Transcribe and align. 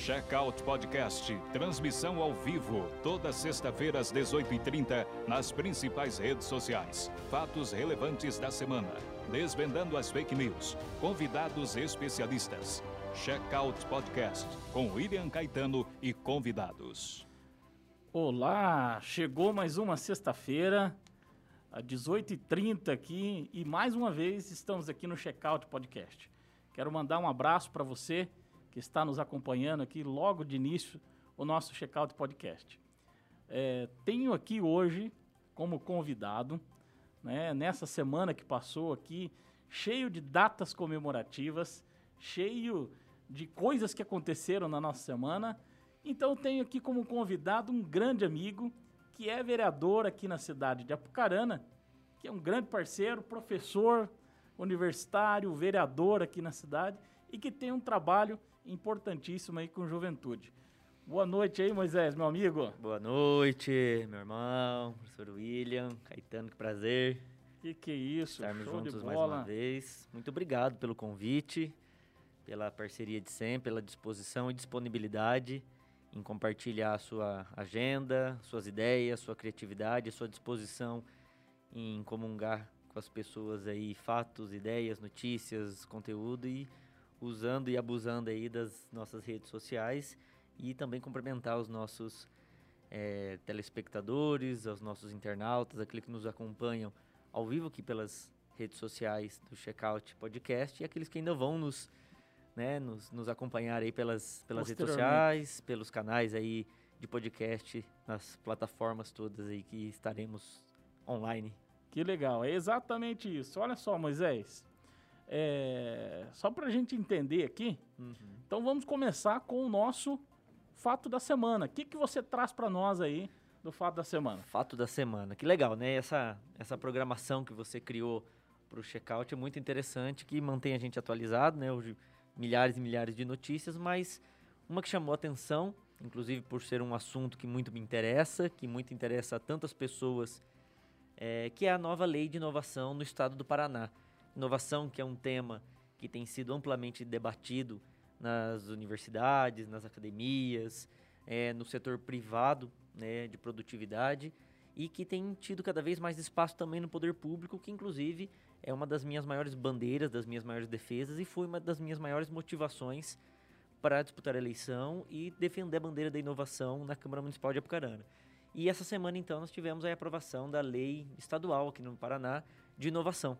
Checkout 0.00 0.62
Podcast, 0.62 1.30
transmissão 1.52 2.22
ao 2.22 2.32
vivo, 2.32 2.88
toda 3.02 3.30
sexta-feira 3.34 4.00
às 4.00 4.10
18h30, 4.10 5.06
nas 5.28 5.52
principais 5.52 6.16
redes 6.16 6.46
sociais. 6.46 7.12
Fatos 7.30 7.72
relevantes 7.72 8.38
da 8.38 8.50
semana, 8.50 8.94
desvendando 9.30 9.98
as 9.98 10.10
fake 10.10 10.34
news, 10.34 10.74
convidados 11.02 11.76
especialistas. 11.76 12.82
Checkout 13.14 13.84
Podcast, 13.88 14.48
com 14.72 14.90
William 14.90 15.28
Caetano 15.28 15.86
e 16.00 16.14
convidados. 16.14 17.28
Olá, 18.10 18.98
chegou 19.02 19.52
mais 19.52 19.76
uma 19.76 19.98
sexta-feira, 19.98 20.96
às 21.70 21.84
18h30 21.84 22.88
aqui, 22.88 23.50
e 23.52 23.66
mais 23.66 23.94
uma 23.94 24.10
vez 24.10 24.50
estamos 24.50 24.88
aqui 24.88 25.06
no 25.06 25.14
Checkout 25.14 25.66
Podcast. 25.66 26.30
Quero 26.72 26.90
mandar 26.90 27.18
um 27.18 27.28
abraço 27.28 27.70
para 27.70 27.84
você 27.84 28.30
que 28.70 28.78
está 28.78 29.04
nos 29.04 29.18
acompanhando 29.18 29.82
aqui 29.82 30.02
logo 30.02 30.44
de 30.44 30.56
início 30.56 31.00
o 31.36 31.44
nosso 31.44 31.74
Checkout 31.74 32.14
Podcast. 32.14 32.78
É, 33.48 33.88
tenho 34.04 34.32
aqui 34.32 34.60
hoje 34.60 35.12
como 35.54 35.80
convidado, 35.80 36.60
né, 37.22 37.52
nessa 37.52 37.86
semana 37.86 38.32
que 38.32 38.44
passou 38.44 38.92
aqui, 38.92 39.30
cheio 39.68 40.08
de 40.08 40.20
datas 40.20 40.72
comemorativas, 40.72 41.84
cheio 42.18 42.90
de 43.28 43.46
coisas 43.46 43.92
que 43.92 44.02
aconteceram 44.02 44.68
na 44.68 44.80
nossa 44.80 45.02
semana. 45.02 45.58
Então 46.04 46.36
tenho 46.36 46.62
aqui 46.62 46.80
como 46.80 47.04
convidado 47.04 47.72
um 47.72 47.82
grande 47.82 48.24
amigo 48.24 48.72
que 49.14 49.28
é 49.28 49.42
vereador 49.42 50.06
aqui 50.06 50.26
na 50.26 50.38
cidade 50.38 50.84
de 50.84 50.92
Apucarana, 50.92 51.64
que 52.18 52.28
é 52.28 52.32
um 52.32 52.38
grande 52.38 52.68
parceiro, 52.68 53.22
professor 53.22 54.08
universitário, 54.58 55.54
vereador 55.54 56.22
aqui 56.22 56.40
na 56.40 56.52
cidade 56.52 56.98
e 57.32 57.38
que 57.38 57.50
tem 57.50 57.72
um 57.72 57.80
trabalho 57.80 58.38
importantíssimo 58.64 59.58
aí 59.58 59.68
com 59.68 59.86
juventude. 59.86 60.52
Boa 61.06 61.26
noite 61.26 61.62
aí, 61.62 61.72
Moisés, 61.72 62.14
meu 62.14 62.26
amigo. 62.26 62.72
Boa 62.78 63.00
noite, 63.00 64.06
meu 64.08 64.20
irmão, 64.20 64.92
professor 64.94 65.30
William, 65.30 65.88
Caetano, 66.04 66.48
que 66.50 66.56
prazer. 66.56 67.20
Que 67.60 67.74
que 67.74 67.90
é 67.90 67.94
isso? 67.94 68.42
Estarmos 68.42 68.64
Show 68.64 68.74
juntos 68.78 69.02
mais 69.02 69.18
uma 69.18 69.42
vez. 69.42 70.08
Muito 70.12 70.28
obrigado 70.28 70.76
pelo 70.76 70.94
convite, 70.94 71.74
pela 72.44 72.70
parceria 72.70 73.20
de 73.20 73.30
sempre, 73.30 73.70
pela 73.70 73.82
disposição 73.82 74.50
e 74.50 74.54
disponibilidade 74.54 75.62
em 76.12 76.22
compartilhar 76.22 76.94
a 76.94 76.98
sua 76.98 77.46
agenda, 77.56 78.38
suas 78.42 78.66
ideias, 78.66 79.20
sua 79.20 79.36
criatividade, 79.36 80.10
sua 80.10 80.28
disposição 80.28 81.04
em 81.72 82.02
comungar 82.02 82.68
com 82.88 82.98
as 82.98 83.08
pessoas 83.08 83.66
aí 83.66 83.94
fatos, 83.94 84.52
ideias, 84.52 85.00
notícias, 85.00 85.84
conteúdo 85.84 86.46
e 86.48 86.68
usando 87.20 87.68
e 87.68 87.76
abusando 87.76 88.30
aí 88.30 88.48
das 88.48 88.88
nossas 88.92 89.24
redes 89.24 89.48
sociais 89.48 90.16
e 90.58 90.74
também 90.74 91.00
cumprimentar 91.00 91.58
os 91.58 91.68
nossos 91.68 92.28
eh, 92.90 93.38
telespectadores, 93.46 94.66
aos 94.66 94.80
nossos 94.80 95.12
internautas, 95.12 95.78
aqueles 95.80 96.04
que 96.04 96.10
nos 96.10 96.26
acompanham 96.26 96.92
ao 97.32 97.46
vivo 97.46 97.68
aqui 97.68 97.82
pelas 97.82 98.30
redes 98.58 98.76
sociais 98.76 99.40
do 99.48 99.56
Checkout 99.56 100.14
Podcast 100.16 100.82
e 100.82 100.84
aqueles 100.84 101.08
que 101.08 101.18
ainda 101.18 101.34
vão 101.34 101.58
nos, 101.58 101.90
né, 102.54 102.78
nos, 102.78 103.10
nos 103.10 103.28
acompanhar 103.28 103.82
aí 103.82 103.92
pelas, 103.92 104.44
pelas 104.46 104.68
redes 104.68 104.86
sociais, 104.86 105.60
pelos 105.60 105.90
canais 105.90 106.34
aí 106.34 106.66
de 106.98 107.06
podcast, 107.06 107.84
nas 108.06 108.36
plataformas 108.44 109.10
todas 109.10 109.48
aí 109.48 109.62
que 109.62 109.88
estaremos 109.88 110.62
online. 111.08 111.54
Que 111.90 112.04
legal, 112.04 112.44
é 112.44 112.50
exatamente 112.50 113.34
isso. 113.34 113.58
Olha 113.58 113.74
só, 113.74 113.98
Moisés. 113.98 114.62
É, 115.32 116.26
Só 116.32 116.50
para 116.50 116.66
a 116.66 116.70
gente 116.70 116.96
entender 116.96 117.44
aqui, 117.44 117.78
então 118.44 118.64
vamos 118.64 118.84
começar 118.84 119.38
com 119.38 119.64
o 119.64 119.68
nosso 119.68 120.18
fato 120.74 121.08
da 121.08 121.20
semana. 121.20 121.66
O 121.66 121.68
que, 121.68 121.84
que 121.84 121.96
você 121.96 122.20
traz 122.20 122.50
para 122.50 122.68
nós 122.68 123.00
aí 123.00 123.30
do 123.62 123.70
fato 123.70 123.94
da 123.94 124.02
semana? 124.02 124.42
Fato 124.42 124.76
da 124.76 124.88
semana. 124.88 125.36
Que 125.36 125.46
legal, 125.46 125.76
né? 125.76 125.94
Essa, 125.94 126.36
essa 126.58 126.76
programação 126.76 127.44
que 127.44 127.52
você 127.52 127.78
criou 127.78 128.26
para 128.68 128.80
o 128.80 128.82
checkout 128.82 129.32
é 129.32 129.36
muito 129.36 129.56
interessante, 129.56 130.24
que 130.24 130.40
mantém 130.40 130.74
a 130.74 130.78
gente 130.78 130.98
atualizado, 130.98 131.56
né? 131.56 131.70
Hoje, 131.70 131.96
milhares 132.36 132.76
e 132.76 132.80
milhares 132.80 133.14
de 133.14 133.24
notícias, 133.24 133.76
mas 133.76 134.20
uma 134.68 134.82
que 134.82 134.88
chamou 134.88 135.14
atenção, 135.14 135.72
inclusive 136.00 136.40
por 136.42 136.60
ser 136.60 136.82
um 136.82 136.92
assunto 136.92 137.38
que 137.38 137.46
muito 137.46 137.70
me 137.70 137.78
interessa, 137.78 138.48
que 138.48 138.66
muito 138.66 138.92
interessa 138.92 139.36
a 139.36 139.38
tantas 139.38 139.72
pessoas, 139.72 140.42
é, 141.16 141.50
que 141.50 141.66
é 141.66 141.72
a 141.72 141.78
nova 141.78 142.04
lei 142.04 142.28
de 142.28 142.38
inovação 142.38 142.94
no 142.94 143.02
estado 143.04 143.36
do 143.36 143.44
Paraná. 143.44 143.90
Inovação 144.36 144.88
que 144.88 145.00
é 145.00 145.04
um 145.04 145.14
tema 145.14 145.62
que 145.98 146.08
tem 146.08 146.24
sido 146.24 146.52
amplamente 146.52 147.04
debatido 147.04 147.80
nas 148.18 148.68
universidades, 148.68 149.68
nas 149.68 149.84
academias, 149.84 150.88
é, 151.26 151.52
no 151.52 151.64
setor 151.64 151.98
privado 151.98 152.70
né, 152.94 153.26
de 153.28 153.36
produtividade 153.36 154.32
e 154.76 154.88
que 154.88 155.04
tem 155.04 155.34
tido 155.34 155.62
cada 155.62 155.82
vez 155.82 155.98
mais 155.98 156.18
espaço 156.18 156.56
também 156.56 156.80
no 156.80 156.88
poder 156.88 157.14
público, 157.14 157.58
que 157.58 157.70
inclusive 157.70 158.30
é 158.62 158.72
uma 158.72 158.86
das 158.86 159.04
minhas 159.04 159.24
maiores 159.24 159.54
bandeiras, 159.54 160.10
das 160.10 160.26
minhas 160.26 160.44
maiores 160.44 160.68
defesas 160.68 161.18
e 161.18 161.24
foi 161.24 161.46
uma 161.46 161.60
das 161.60 161.80
minhas 161.80 161.98
maiores 161.98 162.28
motivações 162.28 163.18
para 163.80 164.02
disputar 164.02 164.34
a 164.34 164.38
eleição 164.38 165.06
e 165.08 165.30
defender 165.38 165.78
a 165.78 165.80
bandeira 165.80 166.10
da 166.10 166.18
inovação 166.18 166.84
na 166.84 166.94
Câmara 166.94 167.22
Municipal 167.22 167.52
de 167.52 167.58
Apucarana. 167.58 168.04
E 168.54 168.68
essa 168.68 168.84
semana, 168.84 169.16
então, 169.16 169.40
nós 169.40 169.50
tivemos 169.50 169.84
a 169.84 169.92
aprovação 169.92 170.50
da 170.50 170.60
lei 170.60 171.06
estadual 171.16 171.68
aqui 171.68 171.80
no 171.80 171.96
Paraná 171.96 172.42
de 172.76 172.88
inovação, 172.88 173.38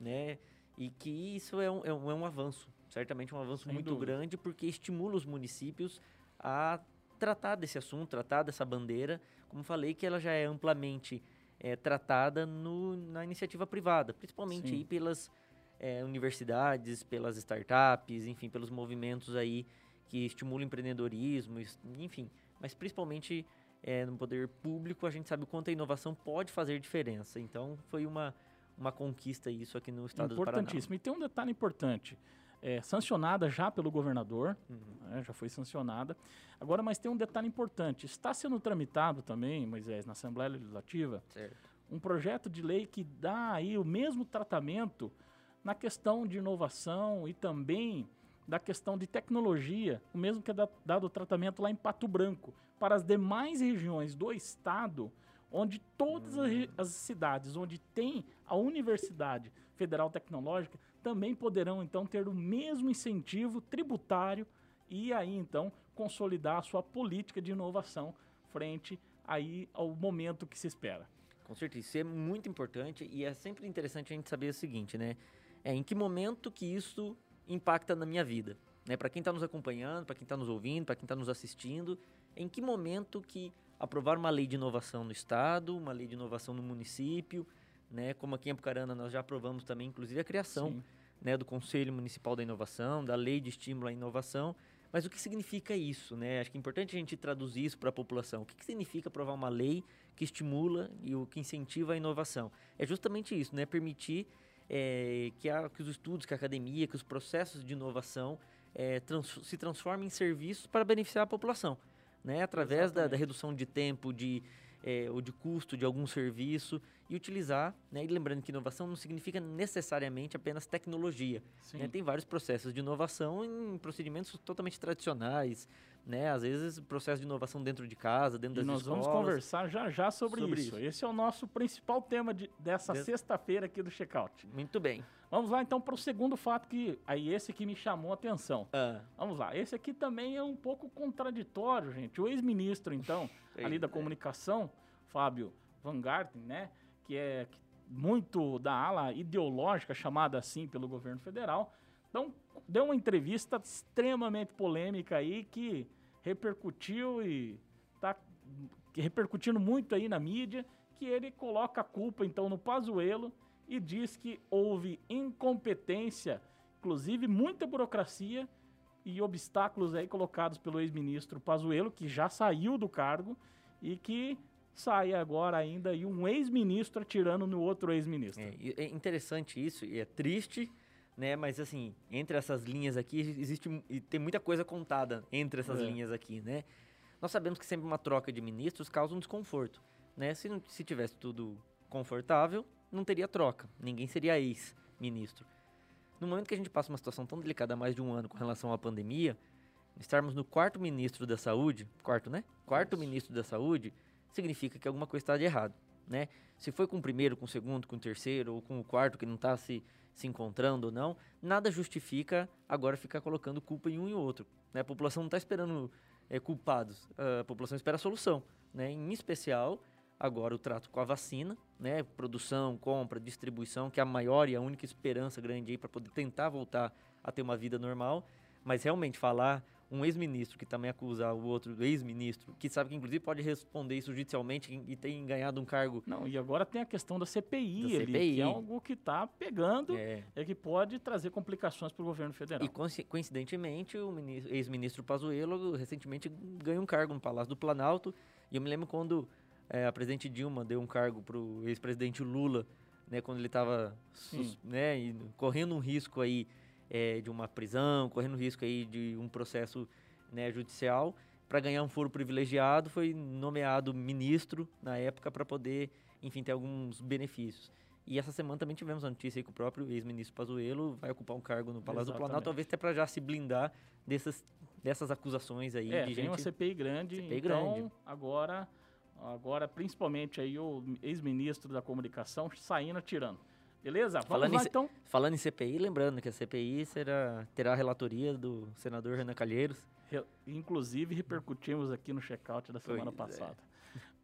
né? 0.00 0.38
E 0.78 0.88
que 0.90 1.36
isso 1.36 1.60
é 1.60 1.70
um, 1.70 1.84
é 1.84 1.92
um, 1.92 2.10
é 2.10 2.14
um 2.14 2.24
avanço, 2.24 2.68
certamente 2.88 3.34
um 3.34 3.40
avanço 3.40 3.64
Sem 3.64 3.74
muito 3.74 3.90
dúvida. 3.90 4.12
grande, 4.12 4.36
porque 4.36 4.66
estimula 4.66 5.14
os 5.14 5.26
municípios 5.26 6.00
a 6.38 6.80
tratar 7.18 7.56
desse 7.56 7.76
assunto, 7.76 8.08
tratar 8.08 8.42
dessa 8.42 8.64
bandeira, 8.64 9.20
como 9.48 9.62
falei, 9.62 9.92
que 9.92 10.06
ela 10.06 10.18
já 10.18 10.32
é 10.32 10.46
amplamente 10.46 11.22
eh, 11.58 11.76
tratada 11.76 12.46
no, 12.46 12.96
na 12.96 13.22
iniciativa 13.24 13.66
privada, 13.66 14.14
principalmente 14.14 14.70
Sim. 14.70 14.76
aí 14.76 14.84
pelas 14.84 15.30
eh, 15.78 16.02
universidades, 16.02 17.02
pelas 17.02 17.36
startups, 17.36 18.24
enfim, 18.24 18.48
pelos 18.48 18.70
movimentos 18.70 19.36
aí 19.36 19.66
que 20.08 20.24
estimulam 20.24 20.62
o 20.62 20.66
empreendedorismo, 20.66 21.60
enfim, 21.98 22.30
mas 22.58 22.74
principalmente 22.74 23.46
eh, 23.82 24.04
no 24.06 24.16
poder 24.16 24.48
público 24.48 25.06
a 25.06 25.10
gente 25.10 25.28
sabe 25.28 25.44
o 25.44 25.46
quanto 25.46 25.68
a 25.68 25.72
inovação 25.72 26.14
pode 26.14 26.50
fazer 26.50 26.80
diferença. 26.80 27.38
Então 27.38 27.78
foi 27.90 28.06
uma, 28.06 28.34
uma 28.80 28.90
conquista 28.90 29.50
isso 29.50 29.76
aqui 29.76 29.92
no 29.92 30.06
estado 30.06 30.30
do 30.34 30.36
Paraná. 30.42 30.58
Importantíssimo. 30.62 30.94
E 30.94 30.98
tem 30.98 31.12
um 31.12 31.18
detalhe 31.18 31.50
importante. 31.50 32.18
É, 32.62 32.80
sancionada 32.82 33.48
já 33.48 33.70
pelo 33.70 33.90
governador, 33.90 34.56
Uhum. 34.68 34.78
né, 35.10 35.22
já 35.22 35.32
foi 35.32 35.48
sancionada. 35.48 36.16
Agora, 36.58 36.82
mas 36.82 36.98
tem 36.98 37.10
um 37.10 37.16
detalhe 37.16 37.46
importante. 37.46 38.04
Está 38.06 38.34
sendo 38.34 38.58
tramitado 38.58 39.22
também, 39.22 39.66
Moisés, 39.66 40.04
na 40.06 40.12
Assembleia 40.12 40.48
Legislativa, 40.50 41.22
Certo. 41.28 41.56
um 41.90 41.98
projeto 41.98 42.50
de 42.50 42.60
lei 42.62 42.86
que 42.86 43.04
dá 43.04 43.52
aí 43.52 43.78
o 43.78 43.84
mesmo 43.84 44.24
tratamento 44.24 45.10
na 45.62 45.74
questão 45.74 46.26
de 46.26 46.38
inovação 46.38 47.26
e 47.28 47.32
também 47.34 48.08
da 48.48 48.58
questão 48.58 48.98
de 48.98 49.06
tecnologia, 49.06 50.02
o 50.12 50.18
mesmo 50.18 50.42
que 50.42 50.50
é 50.50 50.54
da- 50.54 50.68
dado 50.84 51.04
o 51.06 51.10
tratamento 51.10 51.62
lá 51.62 51.70
em 51.70 51.76
Pato 51.76 52.08
Branco, 52.08 52.52
para 52.78 52.94
as 52.94 53.02
demais 53.04 53.60
regiões 53.60 54.14
do 54.14 54.32
estado, 54.32 55.10
onde 55.50 55.80
todas 55.96 56.36
as, 56.76 56.88
cidades 56.88 57.56
onde 57.56 57.78
tem 57.78 58.24
a 58.46 58.54
Universidade 58.54 59.52
Federal 59.74 60.10
Tecnológica 60.10 60.78
também 61.02 61.34
poderão 61.34 61.82
então 61.82 62.06
ter 62.06 62.28
o 62.28 62.34
mesmo 62.34 62.90
incentivo 62.90 63.60
tributário 63.60 64.46
e 64.88 65.12
aí 65.12 65.34
então 65.34 65.72
consolidar 65.94 66.58
a 66.58 66.62
sua 66.62 66.82
política 66.82 67.40
de 67.40 67.52
inovação 67.52 68.14
frente 68.52 68.98
aí 69.26 69.68
ao 69.72 69.88
momento 69.88 70.46
que 70.46 70.58
se 70.58 70.66
espera. 70.66 71.08
Com 71.44 71.54
certeza, 71.54 71.86
isso 71.86 71.98
é 71.98 72.04
muito 72.04 72.48
importante 72.48 73.08
e 73.10 73.24
é 73.24 73.34
sempre 73.34 73.66
interessante 73.66 74.12
a 74.12 74.16
gente 74.16 74.28
saber 74.28 74.50
o 74.50 74.54
seguinte, 74.54 74.96
né? 74.96 75.16
É 75.64 75.74
em 75.74 75.82
que 75.82 75.94
momento 75.94 76.50
que 76.50 76.64
isso 76.64 77.16
impacta 77.48 77.94
na 77.94 78.06
minha 78.06 78.24
vida, 78.24 78.56
né? 78.88 78.96
Para 78.96 79.10
quem 79.10 79.20
está 79.20 79.32
nos 79.32 79.42
acompanhando, 79.42 80.06
para 80.06 80.14
quem 80.14 80.24
está 80.24 80.36
nos 80.36 80.48
ouvindo, 80.48 80.86
para 80.86 80.94
quem 80.94 81.04
está 81.04 81.16
nos 81.16 81.28
assistindo, 81.28 81.98
em 82.36 82.48
que 82.48 82.62
momento 82.62 83.20
que 83.20 83.52
aprovar 83.80 84.18
uma 84.18 84.28
lei 84.30 84.46
de 84.46 84.54
inovação 84.56 85.02
no 85.02 85.10
estado, 85.10 85.76
uma 85.76 85.90
lei 85.92 86.06
de 86.06 86.14
inovação 86.14 86.54
no 86.54 86.62
município, 86.62 87.46
né? 87.90 88.12
Como 88.14 88.34
aqui 88.34 88.50
em 88.50 88.52
Apucarana 88.52 88.94
nós 88.94 89.10
já 89.10 89.20
aprovamos 89.20 89.64
também, 89.64 89.88
inclusive 89.88 90.20
a 90.20 90.24
criação, 90.24 90.68
Sim. 90.70 90.84
né, 91.20 91.36
do 91.36 91.44
Conselho 91.44 91.92
Municipal 91.92 92.36
da 92.36 92.42
Inovação, 92.42 93.02
da 93.04 93.14
Lei 93.16 93.40
de 93.40 93.48
Estímulo 93.48 93.88
à 93.88 93.92
Inovação. 93.92 94.54
Mas 94.92 95.06
o 95.06 95.10
que 95.10 95.20
significa 95.20 95.74
isso, 95.74 96.16
né? 96.16 96.40
Acho 96.40 96.50
que 96.50 96.58
é 96.58 96.60
importante 96.60 96.94
a 96.94 96.98
gente 96.98 97.16
traduzir 97.16 97.64
isso 97.64 97.78
para 97.78 97.88
a 97.88 97.92
população. 97.92 98.42
O 98.42 98.46
que, 98.46 98.54
que 98.56 98.64
significa 98.64 99.08
aprovar 99.08 99.32
uma 99.34 99.48
lei 99.48 99.82
que 100.16 100.24
estimula 100.24 100.90
e 101.02 101.14
o 101.14 101.26
que 101.26 101.40
incentiva 101.40 101.92
a 101.94 101.96
inovação? 101.96 102.50
É 102.78 102.84
justamente 102.84 103.38
isso, 103.40 103.54
né? 103.56 103.64
Permitir 103.64 104.26
eh, 104.68 105.32
que, 105.38 105.48
a- 105.48 105.68
que 105.70 105.80
os 105.80 105.88
estudos, 105.88 106.26
que 106.26 106.34
a 106.34 106.36
academia, 106.36 106.86
que 106.86 106.96
os 106.96 107.02
processos 107.04 107.64
de 107.64 107.72
inovação 107.72 108.36
eh, 108.74 109.00
trans- 109.00 109.38
se 109.44 109.56
transformem 109.56 110.06
em 110.06 110.10
serviços 110.10 110.66
para 110.66 110.84
beneficiar 110.84 111.22
a 111.24 111.26
população, 111.26 111.78
né? 112.24 112.42
Através 112.42 112.92
da, 112.92 113.06
da 113.06 113.16
redução 113.16 113.54
de 113.54 113.66
tempo, 113.66 114.12
de 114.12 114.42
é, 114.82 115.10
ou 115.10 115.20
de 115.20 115.32
custo 115.32 115.76
de 115.76 115.84
algum 115.84 116.06
serviço 116.06 116.80
e 117.08 117.16
utilizar, 117.16 117.74
né? 117.90 118.04
E 118.04 118.06
lembrando 118.06 118.42
que 118.42 118.50
inovação 118.50 118.86
não 118.86 118.96
significa 118.96 119.40
necessariamente 119.40 120.36
apenas 120.36 120.66
tecnologia. 120.66 121.42
Né? 121.74 121.88
Tem 121.88 122.02
vários 122.02 122.24
processos 122.24 122.72
de 122.72 122.80
inovação 122.80 123.44
em 123.44 123.78
procedimentos 123.78 124.38
totalmente 124.44 124.78
tradicionais, 124.78 125.68
né? 126.06 126.30
Às 126.30 126.42
vezes 126.42 126.80
processo 126.80 127.20
de 127.20 127.26
inovação 127.26 127.62
dentro 127.62 127.86
de 127.86 127.94
casa, 127.94 128.38
dentro 128.38 128.56
das 128.56 128.64
e 128.64 128.66
nós 128.66 128.80
escolas. 128.80 129.04
vamos 129.04 129.20
conversar 129.20 129.68
já 129.68 129.90
já 129.90 130.10
sobre, 130.10 130.40
sobre 130.40 130.60
isso. 130.60 130.76
isso. 130.76 130.78
Esse 130.78 131.04
é 131.04 131.08
o 131.08 131.12
nosso 131.12 131.46
principal 131.46 132.00
tema 132.02 132.34
de, 132.34 132.50
dessa 132.58 132.92
de... 132.92 133.04
sexta-feira 133.04 133.66
aqui 133.66 133.82
do 133.82 133.90
Checkout. 133.90 134.46
Muito 134.46 134.80
bem. 134.80 135.04
Vamos 135.30 135.50
lá 135.50 135.62
então 135.62 135.80
para 135.80 135.94
o 135.94 135.98
segundo 135.98 136.36
fato 136.36 136.66
que 136.66 136.98
aí 137.06 137.32
esse 137.32 137.52
que 137.52 137.64
me 137.64 137.76
chamou 137.76 138.10
a 138.10 138.14
atenção. 138.14 138.66
Ah. 138.72 139.00
Vamos 139.16 139.38
lá, 139.38 139.56
esse 139.56 139.74
aqui 139.74 139.92
também 139.92 140.36
é 140.36 140.42
um 140.42 140.56
pouco 140.56 140.88
contraditório, 140.90 141.92
gente. 141.92 142.20
O 142.20 142.26
ex-ministro 142.26 142.92
então 142.92 143.30
ali 143.56 143.78
da 143.78 143.88
comunicação, 143.88 144.70
Fábio 145.06 145.52
Van 145.82 146.00
Garten, 146.00 146.42
né, 146.42 146.70
que 147.04 147.16
é 147.16 147.46
muito 147.88 148.58
da 148.58 148.72
ala 148.72 149.12
ideológica 149.12 149.92
chamada 149.92 150.38
assim 150.38 150.66
pelo 150.66 150.86
governo 150.86 151.20
federal, 151.20 151.72
então 152.10 152.34
deu 152.68 152.84
uma 152.84 152.94
entrevista 152.94 153.60
extremamente 153.62 154.52
polêmica 154.52 155.16
aí 155.16 155.44
que 155.44 155.86
repercutiu 156.22 157.22
e 157.22 157.58
está 157.94 158.14
repercutindo 158.94 159.58
muito 159.58 159.94
aí 159.94 160.08
na 160.08 160.18
mídia, 160.18 160.66
que 160.98 161.06
ele 161.06 161.30
coloca 161.30 161.80
a 161.80 161.84
culpa 161.84 162.26
então 162.26 162.48
no 162.48 162.58
Pazuello 162.58 163.32
e 163.66 163.80
diz 163.80 164.16
que 164.16 164.40
houve 164.50 165.00
incompetência, 165.08 166.42
inclusive 166.78 167.26
muita 167.26 167.66
burocracia 167.66 168.48
e 169.04 169.22
obstáculos 169.22 169.94
aí 169.94 170.06
colocados 170.06 170.58
pelo 170.58 170.80
ex-ministro 170.80 171.40
Pazuello, 171.40 171.90
que 171.90 172.06
já 172.08 172.28
saiu 172.28 172.76
do 172.76 172.88
cargo 172.88 173.36
e 173.80 173.96
que 173.96 174.36
sai 174.74 175.14
agora 175.14 175.56
ainda 175.56 175.94
e 175.94 176.04
um 176.04 176.26
ex-ministro 176.26 177.02
atirando 177.02 177.46
no 177.46 177.60
outro 177.60 177.92
ex-ministro. 177.92 178.42
É, 178.42 178.54
é, 178.76 178.84
interessante 178.86 179.64
isso 179.64 179.84
e 179.84 179.98
é 179.98 180.04
triste, 180.04 180.70
né? 181.16 181.36
Mas 181.36 181.60
assim, 181.60 181.94
entre 182.10 182.36
essas 182.36 182.64
linhas 182.64 182.96
aqui 182.96 183.20
existe 183.20 183.82
e 183.88 184.00
tem 184.00 184.18
muita 184.20 184.40
coisa 184.40 184.64
contada 184.64 185.24
entre 185.32 185.60
essas 185.60 185.78
é. 185.78 185.82
linhas 185.82 186.10
aqui, 186.10 186.40
né? 186.40 186.64
Nós 187.20 187.30
sabemos 187.30 187.58
que 187.58 187.66
sempre 187.66 187.86
uma 187.86 187.98
troca 187.98 188.32
de 188.32 188.40
ministros 188.40 188.88
causa 188.88 189.14
um 189.14 189.18
desconforto, 189.18 189.82
né? 190.16 190.34
Se, 190.34 190.48
se 190.68 190.84
tivesse 190.84 191.14
tudo 191.16 191.58
confortável, 191.88 192.64
não 192.90 193.04
teria 193.04 193.28
troca, 193.28 193.68
ninguém 193.78 194.06
seria 194.06 194.38
ex-ministro. 194.40 195.46
No 196.20 196.26
momento 196.26 196.48
que 196.48 196.54
a 196.54 196.56
gente 196.56 196.70
passa 196.70 196.90
uma 196.90 196.98
situação 196.98 197.24
tão 197.24 197.40
delicada 197.40 197.74
há 197.74 197.76
mais 197.76 197.94
de 197.94 198.02
um 198.02 198.12
ano 198.12 198.28
com 198.28 198.36
relação 198.36 198.72
à 198.72 198.78
pandemia, 198.78 199.36
estarmos 199.98 200.34
no 200.34 200.44
quarto 200.44 200.78
ministro 200.80 201.26
da 201.26 201.36
saúde, 201.36 201.86
quarto, 202.02 202.30
né? 202.30 202.44
Quarto 202.66 202.94
Isso. 202.94 203.00
ministro 203.00 203.34
da 203.34 203.42
saúde, 203.42 203.92
significa 204.32 204.78
que 204.78 204.86
alguma 204.86 205.06
coisa 205.06 205.22
está 205.22 205.36
de 205.36 205.44
errado, 205.44 205.74
né? 206.06 206.28
Se 206.58 206.70
foi 206.70 206.86
com 206.86 206.98
o 206.98 207.02
primeiro, 207.02 207.36
com 207.36 207.46
o 207.46 207.48
segundo, 207.48 207.86
com 207.86 207.96
o 207.96 207.98
terceiro 207.98 208.54
ou 208.54 208.62
com 208.62 208.78
o 208.80 208.84
quarto 208.84 209.16
que 209.16 209.24
não 209.24 209.34
está 209.34 209.56
se, 209.56 209.82
se 210.14 210.26
encontrando 210.26 210.88
ou 210.88 210.92
não, 210.92 211.16
nada 211.40 211.70
justifica 211.70 212.48
agora 212.68 212.96
ficar 212.96 213.20
colocando 213.20 213.60
culpa 213.60 213.90
em 213.90 213.98
um 213.98 214.08
e 214.08 214.14
outro. 214.14 214.46
Né? 214.72 214.80
A 214.80 214.84
população 214.84 215.22
não 215.22 215.28
está 215.28 215.38
esperando 215.38 215.90
é, 216.28 216.38
culpados, 216.38 217.08
a 217.40 217.44
população 217.44 217.76
espera 217.76 217.96
a 217.96 217.98
solução, 217.98 218.42
né? 218.72 218.90
Em 218.90 219.12
especial 219.12 219.82
agora 220.18 220.54
o 220.54 220.58
trato 220.58 220.88
com 220.90 221.00
a 221.00 221.04
vacina, 221.04 221.56
né? 221.78 222.02
Produção, 222.02 222.76
compra, 222.78 223.18
distribuição, 223.18 223.90
que 223.90 223.98
é 223.98 224.02
a 224.02 224.06
maior 224.06 224.48
e 224.48 224.54
a 224.54 224.60
única 224.60 224.84
esperança 224.84 225.40
grande 225.40 225.72
aí 225.72 225.78
para 225.78 225.88
poder 225.88 226.10
tentar 226.10 226.48
voltar 226.50 226.92
a 227.24 227.32
ter 227.32 227.42
uma 227.42 227.56
vida 227.56 227.78
normal. 227.78 228.24
Mas 228.62 228.82
realmente 228.82 229.18
falar 229.18 229.64
um 229.90 230.04
ex-ministro 230.04 230.56
que 230.56 230.64
também 230.64 230.90
acusa 230.90 231.32
o 231.32 231.44
outro 231.44 231.82
ex-ministro, 231.82 232.54
que 232.58 232.68
sabe 232.68 232.90
que 232.90 232.96
inclusive 232.96 233.18
pode 233.18 233.42
responder 233.42 233.96
isso 233.96 234.12
judicialmente 234.12 234.80
e 234.86 234.94
tem 234.94 235.26
ganhado 235.26 235.60
um 235.60 235.64
cargo. 235.64 236.02
Não, 236.06 236.28
e 236.28 236.38
agora 236.38 236.64
tem 236.64 236.80
a 236.80 236.84
questão 236.84 237.18
da 237.18 237.26
CPI, 237.26 237.82
da 237.82 237.88
ali, 237.88 238.06
CPI. 238.06 238.34
que 238.36 238.40
é 238.40 238.44
algo 238.44 238.80
que 238.80 238.92
está 238.92 239.26
pegando 239.26 239.96
é. 239.96 240.22
é. 240.36 240.44
que 240.44 240.54
pode 240.54 240.98
trazer 241.00 241.30
complicações 241.30 241.92
para 241.92 242.02
o 242.02 242.06
governo 242.06 242.32
federal. 242.32 242.64
E 242.64 242.68
coincidentemente, 243.04 243.98
o 243.98 244.14
ex-ministro 244.48 245.02
Pazuello 245.02 245.74
recentemente 245.74 246.28
ganhou 246.62 246.82
um 246.82 246.86
cargo 246.86 247.12
no 247.12 247.20
Palácio 247.20 247.48
do 247.48 247.56
Planalto, 247.56 248.14
e 248.50 248.56
eu 248.56 248.62
me 248.62 248.68
lembro 248.68 248.86
quando 248.86 249.28
é, 249.68 249.86
a 249.86 249.92
presidente 249.92 250.28
Dilma 250.28 250.64
deu 250.64 250.80
um 250.80 250.86
cargo 250.86 251.20
para 251.20 251.36
o 251.36 251.66
ex-presidente 251.66 252.22
Lula, 252.22 252.64
né, 253.08 253.20
quando 253.20 253.38
ele 253.38 253.48
estava 253.48 253.96
né, 254.62 255.14
correndo 255.36 255.74
um 255.74 255.78
risco 255.78 256.20
aí 256.20 256.46
é, 256.90 257.20
de 257.20 257.30
uma 257.30 257.46
prisão, 257.46 258.08
correndo 258.10 258.36
risco 258.36 258.64
aí 258.64 258.84
de 258.84 259.16
um 259.18 259.28
processo 259.28 259.88
né, 260.32 260.50
judicial, 260.50 261.14
para 261.48 261.60
ganhar 261.60 261.82
um 261.82 261.88
foro 261.88 262.10
privilegiado, 262.10 262.90
foi 262.90 263.14
nomeado 263.14 263.94
ministro 263.94 264.68
na 264.82 264.98
época 264.98 265.30
para 265.30 265.44
poder, 265.44 265.90
enfim, 266.22 266.42
ter 266.42 266.52
alguns 266.52 267.00
benefícios. 267.00 267.70
E 268.06 268.18
essa 268.18 268.32
semana 268.32 268.58
também 268.58 268.74
tivemos 268.74 269.04
a 269.04 269.10
notícia 269.10 269.38
aí 269.38 269.42
que 269.44 269.50
o 269.50 269.52
próprio 269.52 269.90
ex-ministro 269.90 270.34
Pazuello 270.34 270.96
vai 271.00 271.10
ocupar 271.10 271.36
um 271.36 271.40
cargo 271.40 271.72
no 271.72 271.80
Palácio 271.80 272.10
Exatamente. 272.10 272.14
do 272.14 272.18
Planalto, 272.18 272.44
talvez 272.44 272.66
até 272.66 272.76
para 272.76 272.92
já 272.92 273.06
se 273.06 273.20
blindar 273.20 273.72
dessas, 274.06 274.44
dessas 274.82 275.10
acusações 275.10 275.74
aí 275.74 275.92
é, 275.92 276.00
de 276.00 276.06
tem 276.06 276.14
gente... 276.14 276.28
uma 276.28 276.38
CPI 276.38 276.74
grande, 276.74 277.16
CPI 277.16 277.38
então 277.38 277.74
grande. 277.74 277.92
agora, 278.04 278.68
agora 279.22 279.68
principalmente 279.68 280.40
aí 280.40 280.58
o 280.58 280.82
ex-ministro 281.02 281.72
da 281.72 281.82
comunicação 281.82 282.50
saindo 282.56 282.98
atirando. 282.98 283.38
Beleza? 283.82 284.18
Vamos 284.18 284.28
falando 284.28 284.54
lá, 284.54 284.62
em, 284.62 284.66
então. 284.66 284.90
Falando 285.06 285.34
em 285.34 285.38
CPI, 285.38 285.78
lembrando 285.78 286.20
que 286.20 286.28
a 286.28 286.32
CPI 286.32 286.84
será, 286.86 287.46
terá 287.54 287.72
a 287.72 287.74
relatoria 287.74 288.34
do 288.34 288.68
senador 288.76 289.16
Renan 289.16 289.34
Calheiros. 289.34 289.82
Re, 290.10 290.22
inclusive, 290.46 291.14
repercutimos 291.14 291.90
aqui 291.90 292.12
no 292.12 292.20
check-out 292.20 292.70
da 292.72 292.78
semana 292.80 293.10
pois 293.10 293.30
é. 293.30 293.38
passada. 293.38 293.56
É. 293.66 293.70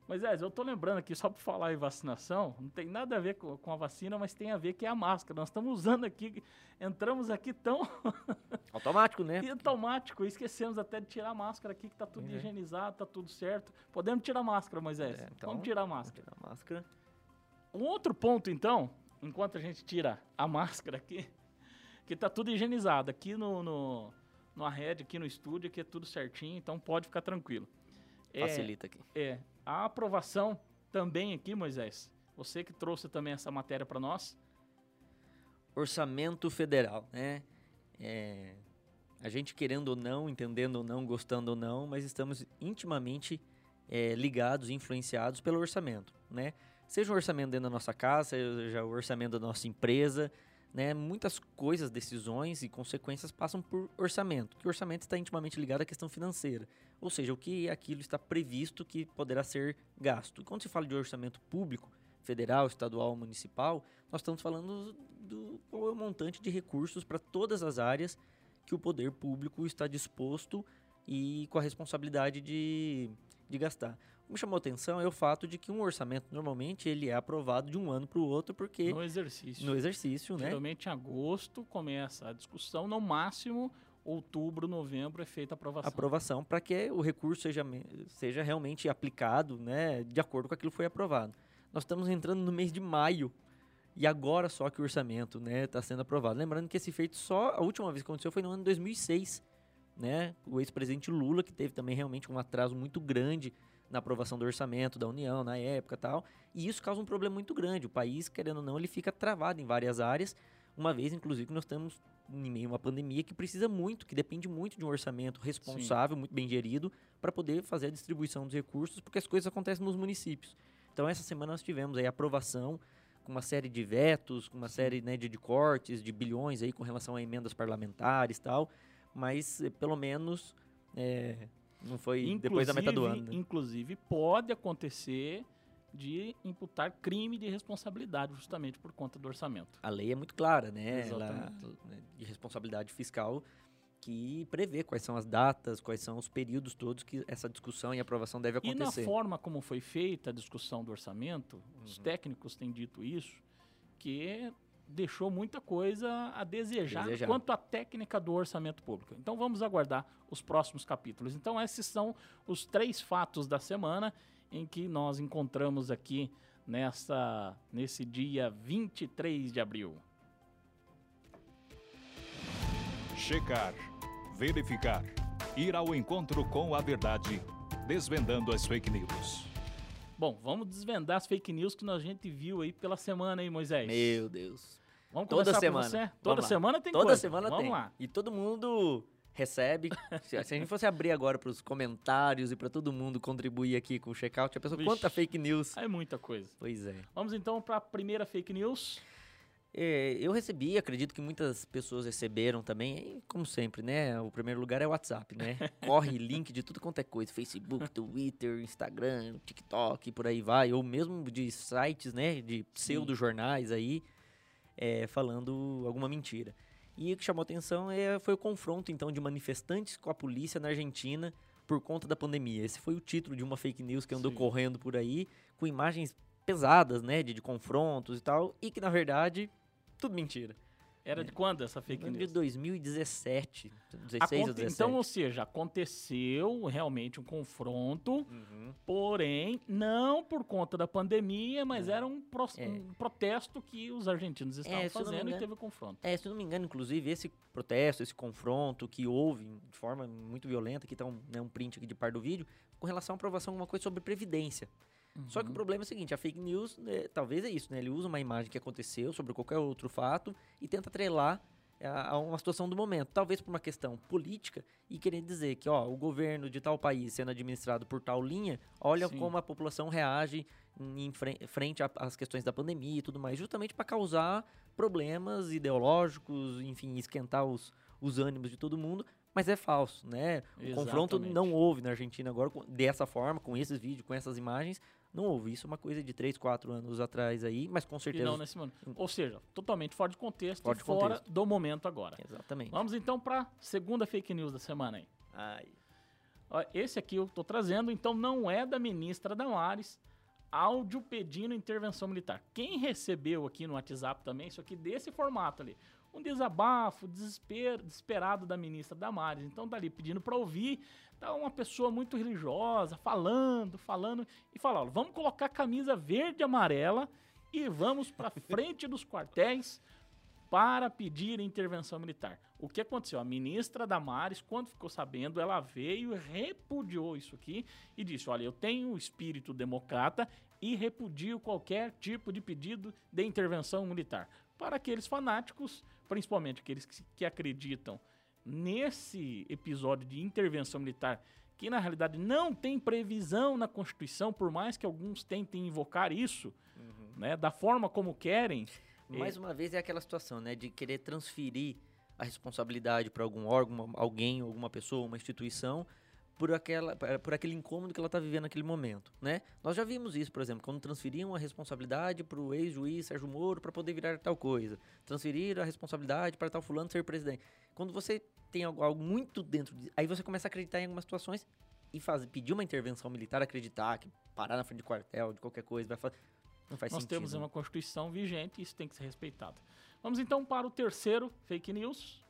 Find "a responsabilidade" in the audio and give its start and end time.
71.59-72.40, 352.18-353.10, 361.35-362.23, 365.59-366.37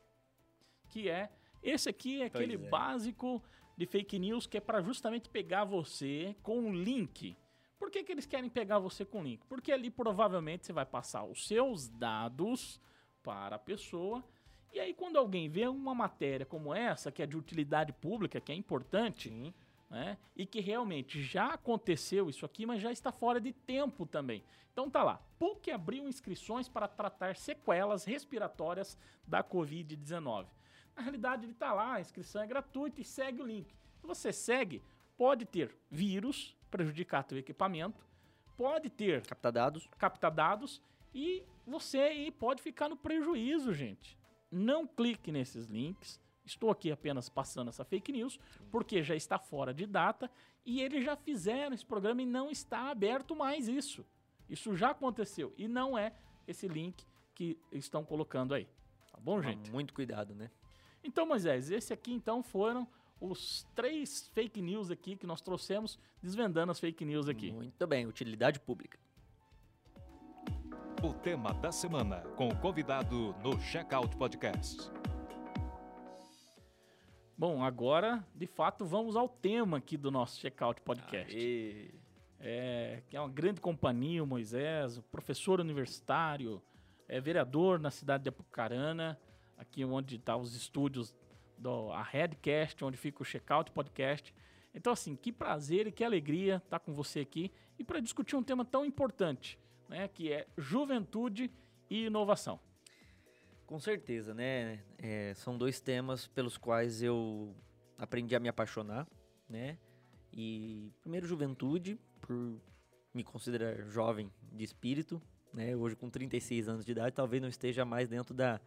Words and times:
que 0.89 1.09
é 1.09 1.29
esse 1.61 1.89
aqui 1.89 2.23
é 2.23 2.27
aquele 2.27 2.55
é. 2.55 2.57
básico 2.57 3.43
de 3.77 3.87
fake 3.87 4.19
news 4.19 4.47
que 4.47 4.57
é 4.57 4.61
para 4.61 4.81
justamente 4.81 5.29
pegar 5.29 5.65
você 5.65 6.35
com 6.43 6.59
um 6.59 6.73
link. 6.73 7.37
Por 7.79 7.91
que, 7.91 8.03
que 8.03 8.13
eles 8.13 8.27
querem 8.27 8.49
pegar 8.49 8.79
você 8.79 9.05
com 9.05 9.23
link? 9.23 9.45
Porque 9.47 9.71
ali 9.71 9.91
provavelmente 9.91 10.65
você 10.65 10.73
vai 10.73 10.87
passar 10.87 11.25
os 11.25 11.47
seus 11.47 11.89
dados 11.89 12.81
para 13.23 13.57
a 13.57 13.59
pessoa. 13.59 14.25
E 14.73 14.81
aí, 14.81 14.95
quando 14.95 15.17
alguém 15.17 15.49
vê 15.49 15.67
uma 15.67 15.95
matéria 15.95 16.47
como 16.47 16.75
essa, 16.75 17.13
que 17.13 17.23
é 17.23 17.27
de 17.27 17.37
utilidade 17.37 17.93
pública, 17.93 18.41
que 18.41 18.53
é 18.53 18.55
importante, 18.55 19.29
Sim. 19.29 19.55
né? 19.91 20.19
E 20.35 20.47
que 20.47 20.61
realmente 20.61 21.23
já 21.23 21.55
aconteceu 21.55 22.29
isso 22.29 22.45
aqui, 22.45 22.67
mas 22.67 22.83
já 22.83 22.91
está 22.91 23.13
fora 23.13 23.41
de 23.41 23.53
tempo 23.53 24.07
também. 24.07 24.43
Então 24.73 24.91
tá 24.91 25.03
lá. 25.03 25.21
PUC 25.39 25.71
abriu 25.71 26.07
inscrições 26.07 26.69
para 26.69 26.87
tratar 26.89 27.37
sequelas 27.37 28.05
respiratórias 28.05 28.99
da 29.27 29.43
Covid-19. 29.43 30.47
Na 30.97 31.03
realidade, 31.03 31.45
ele 31.45 31.53
está 31.53 31.75
lá, 31.75 31.95
a 31.95 32.01
inscrição 32.01 32.43
é 32.43 32.47
gratuita 32.47 33.01
e 33.01 33.05
segue 33.05 33.43
o 33.43 33.47
link. 33.47 33.75
Se 34.01 34.07
você 34.07 34.33
segue, 34.33 34.83
pode 35.17 35.45
ter 35.45 35.77
vírus, 35.91 36.57
prejudicar 36.71 37.23
teu 37.23 37.37
equipamento, 37.37 38.05
pode 38.57 38.89
ter 38.89 39.27
Captar 39.27 39.53
dados. 39.53 39.89
captar 39.99 40.31
dados 40.31 40.83
e 41.15 41.43
você 41.67 41.99
aí 41.99 42.31
pode 42.31 42.63
ficar 42.63 42.89
no 42.89 42.97
prejuízo, 42.97 43.73
gente. 43.75 44.19
Não 44.51 44.87
clique 44.87 45.31
nesses 45.31 45.67
links. 45.67 46.21
Estou 46.45 46.71
aqui 46.71 46.93
apenas 46.93 47.29
passando 47.29 47.69
essa 47.69 47.85
fake 47.85 48.13
news, 48.13 48.39
porque 48.71 49.03
já 49.03 49.17
está 49.17 49.39
fora 49.39 49.75
de 49.75 49.85
data 49.85 50.31
e 50.65 50.81
eles 50.81 51.05
já 51.05 51.17
fizeram 51.17 51.75
esse 51.75 51.85
programa 51.85 52.23
e 52.23 52.27
não 52.27 52.51
está 52.51 52.89
aberto 52.91 53.35
mais 53.35 53.69
isso. 53.69 54.07
Isso 54.49 54.77
já 54.77 54.91
aconteceu 54.91 55.53
e 55.59 55.67
não 55.67 55.99
é 55.99 56.13
esse 56.47 56.69
link 56.69 57.05
que 57.35 57.59
estão 57.73 58.05
colocando 58.05 58.55
aí. 58.55 58.69
Tá 59.11 59.19
bom, 59.21 59.43
gente? 59.43 59.65
Toma 59.65 59.75
Muito 59.75 59.93
cuidado, 59.93 60.35
né? 60.35 60.51
Então, 61.07 61.25
Moisés, 61.25 61.71
esse 61.71 61.93
aqui 61.93 62.13
então 62.13 62.43
foram 62.43 62.87
os 63.21 63.65
três 63.77 64.29
fake 64.35 64.61
news 64.61 64.91
aqui 64.91 65.17
que 65.17 65.25
nós 65.25 65.41
trouxemos, 65.41 65.99
desvendando 66.21 66.73
as 66.73 66.81
fake 66.81 67.05
news 67.05 67.29
aqui. 67.29 67.53
Muito 67.53 67.87
bem, 67.87 68.07
utilidade 68.07 68.59
pública. 68.59 68.99
O 71.05 71.15
tema 71.15 71.55
da 71.55 71.71
semana 71.71 72.23
com 72.37 72.49
o 72.49 72.57
convidado 72.59 73.37
no 73.41 73.61
Checkout 73.61 74.17
Podcast. 74.17 74.91
Bom, 77.39 77.63
agora, 77.63 78.27
de 78.35 78.49
fato, 78.49 78.85
vamos 78.85 79.15
ao 79.15 79.29
tema 79.29 79.77
aqui 79.77 79.97
do 79.97 80.11
nosso 80.11 80.41
Checkout 80.41 80.83
Podcast. 80.83 81.37
Aê. 81.37 81.91
É, 82.41 83.03
que 83.09 83.17
é 83.17 83.21
uma 83.21 83.29
grande 83.29 83.61
companhia, 83.61 84.23
o 84.25 84.27
Moisés, 84.27 84.99
professor 85.13 85.61
universitário, 85.61 86.61
é 87.09 87.21
vereador 87.21 87.79
na 87.79 87.91
cidade 87.91 88.25
de 88.25 88.29
Apucarana, 88.29 89.19
aqui 89.57 89.85
onde 89.85 90.17
estão 90.17 90.41
os 90.41 90.55
estúdios 90.55 91.15
do 91.59 91.91
a 91.93 92.03
Redcast, 92.03 92.85
onde 92.85 92.97
fica 92.97 93.23
o 93.23 93.25
Checkout 93.25 93.71
Podcast. 93.73 94.35
Então, 94.75 94.93
assim, 94.93 95.17
que 95.17 95.33
prazer 95.33 95.87
e 95.87 95.93
que 95.93 96.05
alegria 96.05 96.57
estar 96.65 96.79
com 96.79 96.93
você 96.93 97.21
aqui 97.21 97.51
e 97.79 97.85
para 97.85 98.01
discutir 98.01 98.37
um 98.37 98.43
tema 98.43 98.65
tão 98.65 98.85
importante, 98.85 99.59
né, 99.89 100.09
que 100.09 100.31
é 100.31 100.47
juventude 100.57 101.51
e 101.89 102.07
inovação. 102.07 102.61
Com 103.67 103.81
certeza, 103.81 104.33
né? 104.33 104.81
É, 104.99 105.33
são 105.35 105.59
dois 105.59 105.81
temas 105.81 106.27
pelos 106.29 106.57
quais 106.57 107.03
eu 107.03 107.55
aprendi 107.99 108.37
a 108.37 108.41
me 108.41 108.49
apaixonar, 108.49 109.09
né? 109.49 109.79
E 110.33 110.93
primeiro 111.01 111.27
juventude, 111.27 111.99
por 112.21 112.61
me 113.13 113.25
considerar 113.25 113.83
jovem 113.89 114.31
de 114.53 114.63
espírito, 114.63 115.21
né? 115.53 115.75
Hoje 115.75 115.97
com 115.97 116.09
36 116.09 116.69
anos 116.69 116.85
de 116.85 116.93
idade, 116.93 117.17
talvez 117.17 117.43
não 117.43 117.49
esteja 117.49 117.85
mais 117.85 118.09
dentro 118.09 118.33
da, 118.33 118.61